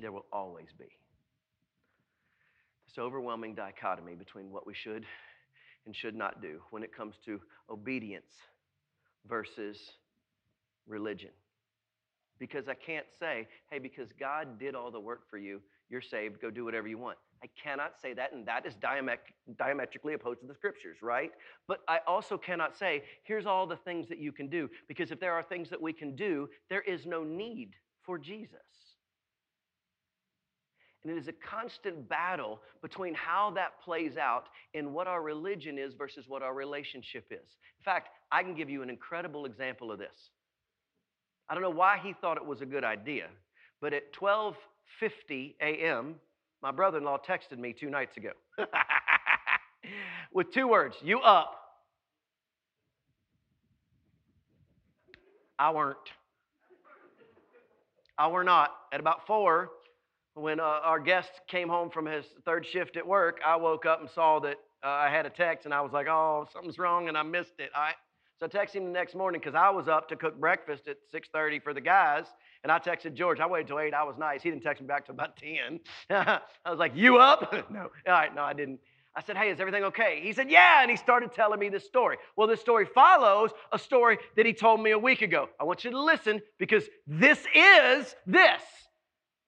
There 0.00 0.12
will 0.12 0.26
always 0.32 0.68
be 0.78 0.84
this 2.86 3.02
overwhelming 3.02 3.54
dichotomy 3.54 4.14
between 4.14 4.50
what 4.50 4.66
we 4.66 4.74
should 4.74 5.04
and 5.86 5.96
should 5.96 6.14
not 6.14 6.40
do 6.42 6.60
when 6.70 6.82
it 6.82 6.94
comes 6.94 7.14
to 7.24 7.40
obedience 7.70 8.32
versus 9.28 9.76
religion. 10.86 11.30
Because 12.38 12.68
I 12.68 12.74
can't 12.74 13.06
say, 13.18 13.48
hey, 13.70 13.78
because 13.78 14.08
God 14.20 14.58
did 14.58 14.74
all 14.74 14.90
the 14.90 15.00
work 15.00 15.22
for 15.30 15.38
you, 15.38 15.60
you're 15.88 16.02
saved, 16.02 16.40
go 16.40 16.50
do 16.50 16.64
whatever 16.64 16.86
you 16.86 16.98
want. 16.98 17.16
I 17.42 17.48
cannot 17.62 18.00
say 18.00 18.14
that, 18.14 18.32
and 18.32 18.46
that 18.46 18.64
is 18.66 18.74
diametrically 18.76 20.14
opposed 20.14 20.40
to 20.40 20.46
the 20.46 20.54
scriptures, 20.54 20.98
right? 21.02 21.32
But 21.68 21.80
I 21.86 22.00
also 22.06 22.38
cannot 22.38 22.76
say, 22.76 23.04
here's 23.24 23.46
all 23.46 23.66
the 23.66 23.76
things 23.76 24.08
that 24.08 24.18
you 24.18 24.32
can 24.32 24.48
do, 24.48 24.70
because 24.88 25.10
if 25.10 25.20
there 25.20 25.34
are 25.34 25.42
things 25.42 25.68
that 25.70 25.80
we 25.80 25.92
can 25.92 26.16
do, 26.16 26.48
there 26.70 26.80
is 26.80 27.04
no 27.06 27.22
need 27.22 27.74
for 28.02 28.18
Jesus. 28.18 28.60
And 31.02 31.12
it 31.14 31.18
is 31.18 31.28
a 31.28 31.32
constant 31.32 32.08
battle 32.08 32.60
between 32.82 33.14
how 33.14 33.52
that 33.52 33.80
plays 33.84 34.16
out 34.16 34.48
in 34.74 34.92
what 34.92 35.06
our 35.06 35.22
religion 35.22 35.78
is 35.78 35.94
versus 35.94 36.24
what 36.26 36.42
our 36.42 36.54
relationship 36.54 37.26
is. 37.30 37.58
In 37.78 37.84
fact, 37.84 38.08
I 38.32 38.42
can 38.42 38.54
give 38.56 38.68
you 38.68 38.82
an 38.82 38.90
incredible 38.90 39.44
example 39.44 39.92
of 39.92 39.98
this. 39.98 40.30
I 41.48 41.54
don't 41.54 41.62
know 41.62 41.70
why 41.70 41.98
he 42.02 42.12
thought 42.12 42.38
it 42.38 42.44
was 42.44 42.60
a 42.60 42.66
good 42.66 42.82
idea, 42.82 43.28
but 43.80 43.92
at 43.92 44.12
12:50 44.14 45.54
a.m., 45.60 46.16
my 46.66 46.72
brother 46.72 46.98
in 46.98 47.04
law 47.04 47.16
texted 47.16 47.60
me 47.60 47.72
two 47.72 47.88
nights 47.88 48.16
ago 48.16 48.30
with 50.32 50.52
two 50.52 50.66
words 50.66 50.96
You 51.00 51.20
up? 51.20 51.54
I 55.60 55.70
weren't. 55.70 55.96
I 58.18 58.26
were 58.26 58.42
not. 58.42 58.72
At 58.92 58.98
about 58.98 59.28
four, 59.28 59.70
when 60.34 60.58
uh, 60.58 60.64
our 60.64 60.98
guest 60.98 61.30
came 61.46 61.68
home 61.68 61.88
from 61.88 62.04
his 62.04 62.24
third 62.44 62.66
shift 62.66 62.96
at 62.96 63.06
work, 63.06 63.38
I 63.46 63.54
woke 63.54 63.86
up 63.86 64.00
and 64.00 64.10
saw 64.10 64.40
that 64.40 64.56
uh, 64.84 64.88
I 64.88 65.08
had 65.08 65.24
a 65.24 65.30
text, 65.30 65.66
and 65.66 65.72
I 65.72 65.82
was 65.82 65.92
like, 65.92 66.08
"Oh, 66.08 66.48
something's 66.52 66.80
wrong," 66.80 67.06
and 67.08 67.16
I 67.16 67.22
missed 67.22 67.60
it. 67.60 67.70
I, 67.76 67.92
so 68.38 68.46
I 68.46 68.48
texted 68.48 68.76
him 68.76 68.84
the 68.84 68.90
next 68.90 69.14
morning 69.14 69.40
because 69.40 69.54
I 69.54 69.70
was 69.70 69.88
up 69.88 70.08
to 70.08 70.16
cook 70.16 70.38
breakfast 70.38 70.88
at 70.88 70.98
6:30 71.12 71.62
for 71.62 71.72
the 71.72 71.80
guys, 71.80 72.26
and 72.62 72.70
I 72.70 72.78
texted 72.78 73.14
George. 73.14 73.40
I 73.40 73.46
waited 73.46 73.68
till 73.68 73.80
eight. 73.80 73.94
I 73.94 74.04
was 74.04 74.16
nice. 74.18 74.42
He 74.42 74.50
didn't 74.50 74.62
text 74.62 74.82
me 74.82 74.86
back 74.86 75.06
till 75.06 75.14
about 75.14 75.36
10. 75.36 75.80
I 76.10 76.40
was 76.70 76.78
like, 76.78 76.92
"You 76.94 77.18
up?" 77.18 77.52
no, 77.70 77.80
all 77.80 77.90
right, 78.06 78.34
no, 78.34 78.42
I 78.42 78.52
didn't. 78.52 78.80
I 79.16 79.22
said, 79.22 79.38
Hey, 79.38 79.48
is 79.50 79.58
everything 79.60 79.84
okay? 79.84 80.20
He 80.22 80.34
said, 80.34 80.50
Yeah. 80.50 80.82
And 80.82 80.90
he 80.90 80.96
started 80.96 81.32
telling 81.32 81.58
me 81.58 81.70
this 81.70 81.86
story. 81.86 82.18
Well, 82.36 82.46
this 82.46 82.60
story 82.60 82.84
follows 82.84 83.50
a 83.72 83.78
story 83.78 84.18
that 84.36 84.44
he 84.44 84.52
told 84.52 84.82
me 84.82 84.90
a 84.90 84.98
week 84.98 85.22
ago. 85.22 85.48
I 85.58 85.64
want 85.64 85.84
you 85.84 85.90
to 85.90 85.98
listen 85.98 86.42
because 86.58 86.84
this 87.06 87.38
is 87.54 88.14
this. 88.26 88.60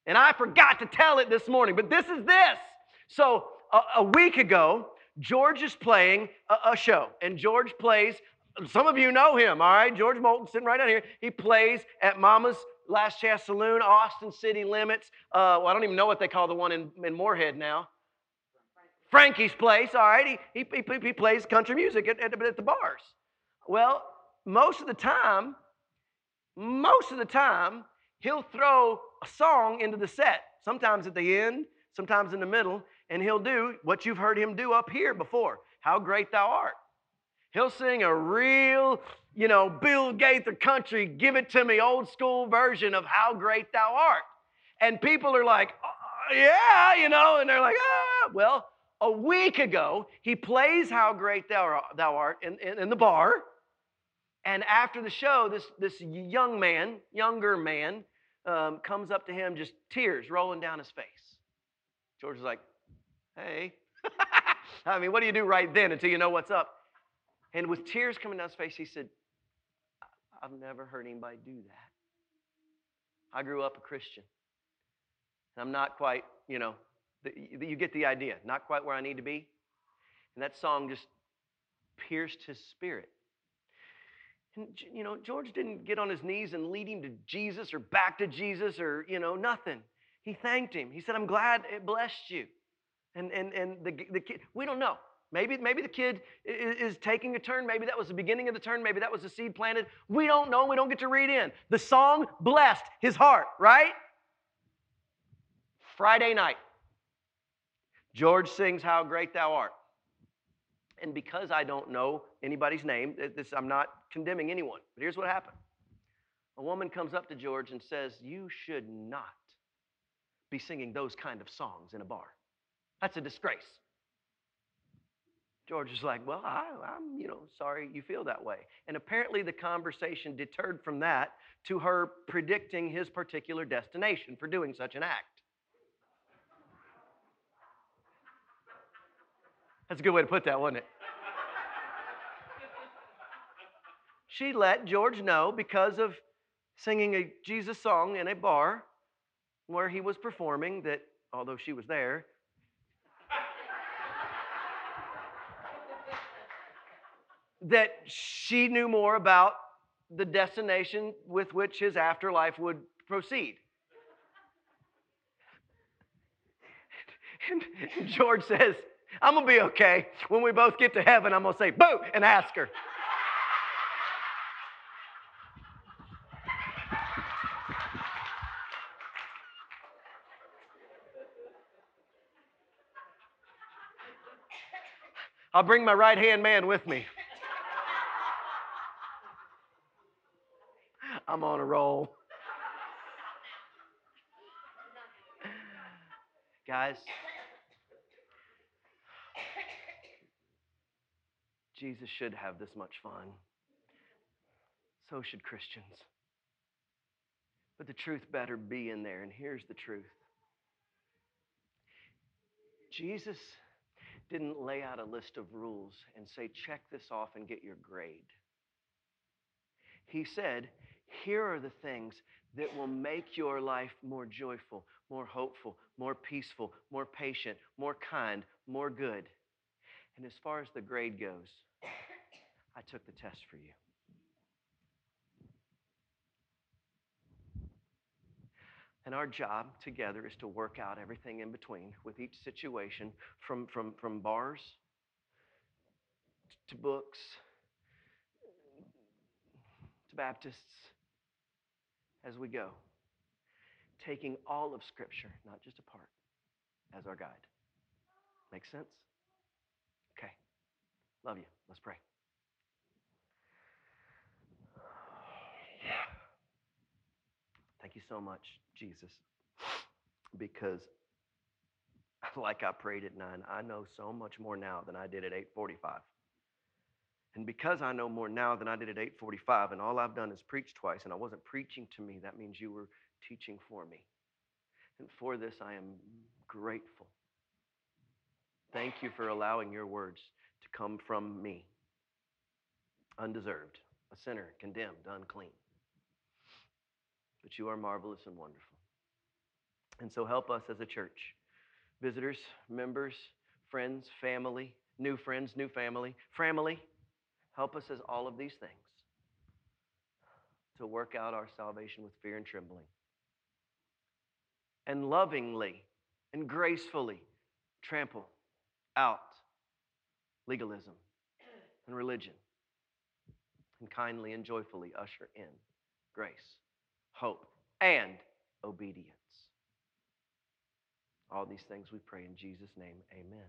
And 0.07 0.17
I 0.17 0.33
forgot 0.33 0.79
to 0.79 0.87
tell 0.87 1.19
it 1.19 1.29
this 1.29 1.47
morning, 1.49 1.77
but 1.77 1.91
this 1.91 2.07
is 2.07 2.25
this. 2.25 2.59
So, 3.09 3.45
a, 3.71 3.81
a 3.97 4.03
week 4.03 4.39
ago, 4.39 4.87
George 5.19 5.63
is 5.63 5.75
playing 5.75 6.31
a, 6.49 6.73
a, 6.73 6.77
show, 6.77 7.09
and 7.21 7.37
George 7.37 7.75
plays 7.79 8.15
some 8.67 8.87
of 8.87 8.99
you 8.99 9.13
know 9.13 9.37
him, 9.37 9.61
all 9.61 9.73
right? 9.73 9.95
George 9.95 10.19
Moulton 10.19 10.47
sitting 10.47 10.67
right 10.67 10.79
down 10.79 10.89
here. 10.89 11.03
He 11.21 11.31
plays 11.31 11.81
at 12.03 12.19
Mama's 12.19 12.57
Last 12.89 13.21
Chance 13.21 13.45
Saloon, 13.45 13.83
Austin 13.83 14.33
City 14.33 14.65
Limits. 14.65 15.11
Uh, 15.33 15.59
well, 15.61 15.69
I 15.69 15.73
don't 15.73 15.85
even 15.85 15.97
know 15.97 16.07
what 16.07 16.19
they 16.19 16.29
call 16.29 16.49
the 16.49 16.55
one 16.55 16.73
in, 16.73 16.91
in 17.05 17.15
Moorhead 17.15 17.57
now. 17.57 17.89
Frankie's 19.11 19.53
Place, 19.53 19.91
all 19.95 20.01
right? 20.01 20.39
He, 20.55 20.67
he, 20.73 20.83
he, 20.87 20.99
he 21.03 21.13
plays 21.13 21.47
country 21.47 21.75
music 21.75 22.09
at, 22.09 22.21
at, 22.21 22.43
at 22.43 22.57
the 22.57 22.63
bars. 22.63 23.03
Well, 23.67 24.03
most 24.45 24.81
of 24.81 24.87
the 24.87 24.95
time, 24.95 25.55
most 26.57 27.13
of 27.13 27.19
the 27.19 27.25
time, 27.25 27.85
he'll 28.21 28.43
throw 28.43 28.99
a 29.23 29.29
song 29.29 29.81
into 29.81 29.97
the 29.97 30.09
set, 30.09 30.41
sometimes 30.65 31.07
at 31.07 31.15
the 31.15 31.39
end, 31.39 31.67
sometimes 31.95 32.33
in 32.33 32.41
the 32.41 32.47
middle, 32.47 32.83
and 33.11 33.23
he'll 33.23 33.39
do 33.39 33.75
what 33.83 34.05
you've 34.05 34.19
heard 34.19 34.39
him 34.39 34.57
do 34.57 34.73
up 34.73 34.91
here 34.91 35.15
before 35.15 35.59
How 35.81 35.99
Great 35.99 36.33
Thou 36.33 36.49
Art. 36.49 36.75
He'll 37.53 37.71
sing 37.71 38.03
a 38.03 38.15
real, 38.15 39.01
you 39.35 39.49
know, 39.49 39.71
Bill 39.71 40.13
Gaither 40.13 40.55
country, 40.55 41.07
give 41.07 41.37
it 41.37 41.51
to 41.51 41.65
me, 41.65 41.81
old 41.81 42.09
school 42.11 42.47
version 42.47 42.95
of 42.95 43.05
How 43.05 43.35
Great 43.35 43.73
Thou 43.73 43.95
Art. 43.95 44.23
And 44.81 45.01
people 45.01 45.35
are 45.35 45.45
like, 45.45 45.73
oh, 45.85 46.35
yeah, 46.35 46.95
you 46.95 47.09
know, 47.09 47.39
and 47.41 47.49
they're 47.49 47.61
like, 47.61 47.77
ah. 47.81 48.31
Well, 48.35 48.67
a 49.01 49.11
week 49.11 49.59
ago, 49.59 50.09
he 50.23 50.37
plays 50.37 50.91
How 50.91 51.13
Great 51.15 51.49
Thou, 51.49 51.81
thou 51.97 52.17
Art 52.17 52.39
in, 52.43 52.59
in, 52.61 52.79
in 52.79 52.91
the 52.91 52.97
bar. 52.97 53.33
And 54.45 54.63
after 54.65 55.03
the 55.03 55.11
show, 55.11 55.49
this, 55.51 55.65
this 55.79 56.01
young 56.01 56.61
man, 56.61 56.97
younger 57.13 57.57
man, 57.57 58.05
um, 58.47 58.81
comes 58.85 59.11
up 59.11 59.27
to 59.27 59.33
him, 59.33 59.57
just 59.57 59.73
tears 59.91 60.31
rolling 60.31 60.61
down 60.61 60.79
his 60.79 60.91
face. 60.91 61.05
George 62.21 62.39
is 62.39 62.43
like, 62.43 62.61
hey. 63.37 63.73
I 64.87 64.99
mean, 64.99 65.13
what 65.13 65.21
do 65.21 65.27
you 65.27 65.33
do 65.33 65.45
right 65.45 65.73
then 65.73 65.93
until 65.93 66.11
you 66.11 66.19
know 66.19 66.31
what's 66.31 66.51
up? 66.51 66.78
And 67.55 67.69
with 67.69 67.87
tears 67.87 68.17
coming 68.19 68.39
down 68.39 68.49
his 68.49 68.57
face, 68.57 68.75
he 68.77 68.85
said, 68.85 69.09
I've 70.43 70.53
never 70.53 70.85
heard 70.85 71.07
anybody 71.07 71.39
do 71.45 71.57
that. 71.67 73.37
I 73.39 73.43
grew 73.43 73.63
up 73.63 73.77
a 73.77 73.81
Christian. 73.81 74.23
And 75.57 75.67
I'm 75.67 75.73
not 75.73 75.97
quite, 75.97 76.25
you 76.49 76.59
know, 76.59 76.75
the, 77.25 77.33
you 77.35 77.77
get 77.77 77.93
the 77.93 78.07
idea, 78.07 78.37
not 78.45 78.67
quite 78.67 78.85
where 78.85 78.95
I 78.95 79.01
need 79.01 79.17
to 79.17 79.23
be. 79.23 79.47
And 80.37 80.43
that 80.43 80.57
song 80.57 80.89
just 80.89 81.07
pierced 82.09 82.45
his 82.47 82.59
spirit. 82.71 83.09
And, 84.57 84.69
you 84.93 85.03
know, 85.03 85.17
George 85.17 85.53
didn't 85.53 85.85
get 85.85 85.99
on 85.99 86.09
his 86.09 86.23
knees 86.23 86.53
and 86.53 86.69
lead 86.69 86.89
him 86.89 87.03
to 87.03 87.11
Jesus 87.27 87.75
or 87.75 87.81
back 87.81 88.19
to 88.19 88.27
Jesus 88.27 88.79
or, 88.79 89.05
you 89.09 89.19
know, 89.19 89.35
nothing. 89.35 89.81
He 90.23 90.35
thanked 90.35 90.75
him. 90.75 90.91
He 90.93 91.01
said, 91.01 91.15
I'm 91.15 91.27
glad 91.27 91.63
it 91.73 91.85
blessed 91.85 92.31
you. 92.31 92.47
And, 93.15 93.33
and, 93.33 93.53
and 93.53 93.85
the, 93.85 93.93
the 94.13 94.21
kid, 94.21 94.41
we 94.55 94.65
don't 94.65 94.79
know. 94.79 94.97
Maybe, 95.31 95.59
maybe 95.59 95.83
the 95.83 95.89
kid 95.89 96.21
is, 96.45 96.93
is 96.93 96.99
taking 96.99 97.37
a 97.37 97.39
turn. 97.39 97.67
Maybe 97.67 97.85
that 97.87 97.99
was 97.99 98.09
the 98.09 98.15
beginning 98.15 98.49
of 98.49 98.55
the 98.55 98.61
turn. 98.61 98.83
Maybe 98.83 99.01
that 99.01 99.13
was 99.13 99.23
the 99.23 99.29
seed 99.29 99.55
planted. 99.55 99.87
We 100.09 100.27
don't 100.27 100.51
know. 100.51 100.67
We 100.67 100.77
don't 100.77 100.89
get 100.89 100.99
to 101.01 101.09
read 101.09 101.29
in. 101.29 101.53
The 101.69 101.79
song 101.79 102.27
blessed 102.41 102.85
his 103.01 103.15
heart, 103.15 103.47
right? 103.59 103.93
Friday 105.97 106.33
night, 106.33 106.57
George 108.15 108.49
sings 108.49 108.83
How 108.83 109.05
Great 109.05 109.35
Thou 109.35 109.53
Art. 109.53 109.73
And 111.03 111.13
because 111.15 111.51
I 111.51 111.63
don't 111.63 111.91
know 111.91 112.23
anybody's 112.43 112.85
name, 112.85 113.15
this, 113.37 113.49
I'm 113.57 113.69
not 113.69 113.87
condemning 114.11 114.51
anyone, 114.51 114.81
but 114.97 115.03
here's 115.03 115.17
what 115.17 115.27
happened. 115.27 115.57
A 116.57 116.63
woman 116.63 116.89
comes 116.89 117.15
up 117.15 117.29
to 117.29 117.35
George 117.35 117.71
and 117.71 117.81
says, 117.81 118.15
You 118.23 118.49
should 118.65 118.89
not 118.89 119.25
be 120.51 120.59
singing 120.59 120.93
those 120.93 121.15
kind 121.15 121.41
of 121.41 121.49
songs 121.49 121.95
in 121.95 122.01
a 122.01 122.05
bar. 122.05 122.25
That's 123.01 123.17
a 123.17 123.21
disgrace. 123.21 123.79
George 125.69 125.93
is 125.93 126.03
like, 126.03 126.27
Well, 126.27 126.41
I, 126.45 126.65
am 126.97 127.19
you 127.19 127.29
know, 127.29 127.41
sorry 127.59 127.91
you 127.93 128.01
feel 128.01 128.25
that 128.25 128.43
way. 128.43 128.57
And 128.89 128.97
apparently 128.97 129.43
the 129.43 129.53
conversation 129.53 130.35
deterred 130.35 130.81
from 130.83 130.99
that 131.01 131.33
to 131.67 131.79
her 131.79 132.13
predicting 132.27 132.89
his 132.89 133.11
particular 133.11 133.67
destination 133.67 134.37
for 134.41 134.47
doing 134.47 134.75
such 134.77 134.95
an 134.95 135.03
act. 135.03 135.43
That's 139.89 140.01
a 140.01 140.05
good 140.05 140.13
way 140.13 140.23
to 140.23 140.29
put 140.29 140.45
that, 140.45 140.59
wasn't 140.59 140.79
it? 140.79 140.87
she 144.29 144.53
let 144.53 144.85
George 144.85 145.21
know 145.21 145.53
because 145.55 145.99
of 145.99 146.15
singing 146.77 147.15
a 147.15 147.31
Jesus 147.45 147.81
song 147.83 148.17
in 148.17 148.29
a 148.29 148.35
bar 148.35 148.85
where 149.67 149.89
he 149.89 150.01
was 150.01 150.17
performing 150.17 150.83
that 150.83 151.01
although 151.33 151.57
she 151.57 151.73
was 151.73 151.87
there, 151.87 152.27
that 157.63 157.91
she 158.07 158.69
knew 158.69 158.89
more 158.89 159.17
about 159.17 159.53
the 160.17 160.25
destination 160.25 161.13
with 161.27 161.53
which 161.53 161.79
his 161.79 161.97
afterlife 161.97 162.59
would 162.59 162.79
proceed. 163.07 163.57
And 167.51 168.09
George 168.09 168.45
says, 168.45 168.75
I'm 169.23 169.35
going 169.35 169.47
to 169.47 169.53
be 169.53 169.61
okay. 169.61 170.09
When 170.29 170.43
we 170.43 170.53
both 170.53 170.79
get 170.79 170.95
to 170.95 171.03
heaven, 171.03 171.33
I'm 171.33 171.43
going 171.43 171.55
to 171.55 171.59
say, 171.59 171.71
boo, 171.71 171.99
and 172.15 172.25
ask 172.25 172.55
her. 172.55 172.69
I'll 185.55 185.63
bring 185.63 185.85
my 185.85 185.95
right 185.95 186.19
hand 186.19 186.43
man 186.43 186.67
with 186.67 186.87
me. 186.87 187.07
I'm 191.29 191.45
on 191.45 191.61
a 191.61 191.65
roll. 191.65 192.15
Guys, 196.67 196.97
Jesus 201.79 202.09
should 202.19 202.35
have 202.35 202.59
this 202.59 202.71
much 202.75 202.91
fun. 203.03 203.29
So 205.11 205.23
should 205.23 205.43
Christians. 205.43 205.85
But 207.77 207.87
the 207.87 207.93
truth 207.93 208.23
better 208.33 208.57
be 208.57 208.91
in 208.91 209.03
there, 209.03 209.23
and 209.23 209.31
here's 209.31 209.63
the 209.69 209.75
truth 209.75 210.05
Jesus 212.91 213.37
didn't 214.31 214.61
lay 214.61 214.83
out 214.83 214.99
a 214.99 215.05
list 215.05 215.37
of 215.37 215.47
rules 215.53 215.93
and 216.17 216.27
say, 216.35 216.51
check 216.67 216.81
this 216.91 217.05
off 217.11 217.29
and 217.37 217.47
get 217.47 217.63
your 217.63 217.77
grade. 217.83 218.19
He 220.07 220.25
said, 220.25 220.69
here 221.25 221.45
are 221.45 221.61
the 221.61 221.73
things 221.83 222.15
that 222.57 222.75
will 222.77 222.87
make 222.87 223.37
your 223.37 223.61
life 223.61 223.93
more 224.03 224.27
joyful, 224.27 224.85
more 225.11 225.27
hopeful, 225.27 225.77
more 225.99 226.15
peaceful, 226.15 226.73
more 226.91 227.07
patient, 227.07 227.57
more 227.79 227.97
kind, 228.11 228.43
more 228.67 228.91
good. 228.91 229.25
And 230.17 230.27
as 230.27 230.33
far 230.43 230.61
as 230.61 230.69
the 230.75 230.81
grade 230.81 231.21
goes, 231.21 231.49
I 232.77 232.81
took 232.91 233.05
the 233.07 233.13
test 233.13 233.39
for 233.51 233.57
you. 233.57 233.71
And 239.07 239.15
our 239.15 239.27
job 239.27 239.69
together 239.83 240.27
is 240.27 240.35
to 240.41 240.47
work 240.47 240.79
out 240.79 240.99
everything 241.01 241.41
in 241.41 241.51
between 241.51 241.95
with 242.05 242.21
each 242.21 242.35
situation 242.45 243.11
from, 243.47 243.67
from, 243.67 243.95
from 243.99 244.21
bars 244.21 244.61
to 246.69 246.77
books 246.77 247.19
to 250.11 250.17
Baptists 250.17 250.91
as 252.27 252.37
we 252.37 252.49
go, 252.49 252.71
taking 254.05 254.37
all 254.49 254.75
of 254.75 254.83
Scripture, 254.85 255.31
not 255.47 255.61
just 255.63 255.79
a 255.79 255.83
part, 255.83 256.09
as 256.97 257.07
our 257.07 257.17
guide. 257.17 257.29
Make 258.53 258.67
sense? 258.67 258.89
Okay. 260.19 260.33
Love 261.25 261.39
you. 261.39 261.45
Let's 261.69 261.81
pray. 261.81 261.95
Thank 267.81 267.95
you 267.95 268.03
so 268.09 268.21
much, 268.21 268.43
Jesus, 268.79 269.11
because 270.39 270.81
like 272.37 272.63
I 272.63 272.73
prayed 272.73 273.05
at 273.05 273.17
9, 273.17 273.27
I 273.49 273.63
know 273.63 273.85
so 273.97 274.13
much 274.13 274.39
more 274.39 274.57
now 274.57 274.83
than 274.87 274.97
I 274.97 275.07
did 275.07 275.25
at 275.25 275.33
845. 275.33 276.01
And 277.39 277.47
because 277.47 277.83
I 277.83 277.93
know 277.93 278.09
more 278.09 278.29
now 278.29 278.57
than 278.57 278.67
I 278.67 278.75
did 278.75 278.89
at 278.89 278.99
845, 278.99 279.71
and 279.71 279.81
all 279.81 280.01
I've 280.01 280.17
done 280.17 280.33
is 280.33 280.41
preach 280.49 280.75
twice, 280.75 281.03
and 281.05 281.13
I 281.13 281.17
wasn't 281.17 281.45
preaching 281.45 281.87
to 281.95 282.03
me, 282.03 282.19
that 282.25 282.37
means 282.37 282.61
you 282.61 282.73
were 282.73 282.89
teaching 283.29 283.61
for 283.69 283.87
me. 283.87 284.03
And 284.99 285.07
for 285.21 285.37
this, 285.37 285.55
I 285.63 285.75
am 285.75 285.85
grateful. 286.49 287.07
Thank 288.73 288.95
you 289.03 289.11
for 289.17 289.29
allowing 289.29 289.73
your 289.73 289.87
words 289.87 290.19
to 290.63 290.77
come 290.77 290.99
from 291.07 291.41
me, 291.41 291.65
undeserved, 293.21 293.79
a 294.13 294.17
sinner, 294.21 294.49
condemned, 294.61 295.07
unclean. 295.09 295.51
But 297.45 297.57
you 297.57 297.69
are 297.69 297.77
marvelous 297.77 298.23
and 298.27 298.37
wonderful. 298.37 298.67
And 300.01 300.11
so 300.11 300.27
help 300.27 300.51
us 300.51 300.63
as 300.69 300.81
a 300.81 300.87
church, 300.87 301.37
visitors, 302.03 302.39
members, 302.69 303.15
friends, 303.71 304.07
family, 304.21 304.75
new 304.99 305.17
friends, 305.17 305.53
new 305.55 305.69
family, 305.69 306.17
family 306.37 306.81
Help 307.59 307.75
us 307.75 307.83
as 307.93 307.99
all 308.09 308.29
of 308.29 308.39
these 308.39 308.53
things 308.61 308.71
to 310.79 310.87
work 310.87 311.17
out 311.19 311.35
our 311.35 311.49
salvation 311.57 312.05
with 312.05 312.13
fear 312.23 312.37
and 312.37 312.47
trembling. 312.47 312.85
And 314.87 315.11
lovingly 315.11 315.83
and 316.33 316.49
gracefully 316.49 317.21
trample 317.83 318.29
out 318.97 319.19
legalism 320.47 320.93
and 321.89 321.97
religion. 321.97 322.35
And 323.81 323.91
kindly 323.91 324.35
and 324.35 324.45
joyfully 324.45 324.93
usher 324.97 325.29
in 325.35 325.51
grace, 326.15 326.31
hope, 327.11 327.45
and 327.81 328.13
obedience. 328.63 329.11
All 331.33 331.45
these 331.45 331.65
things 331.69 331.89
we 331.93 331.99
pray 332.07 332.25
in 332.25 332.37
Jesus' 332.37 332.71
name. 332.79 332.99
Amen. 333.13 333.49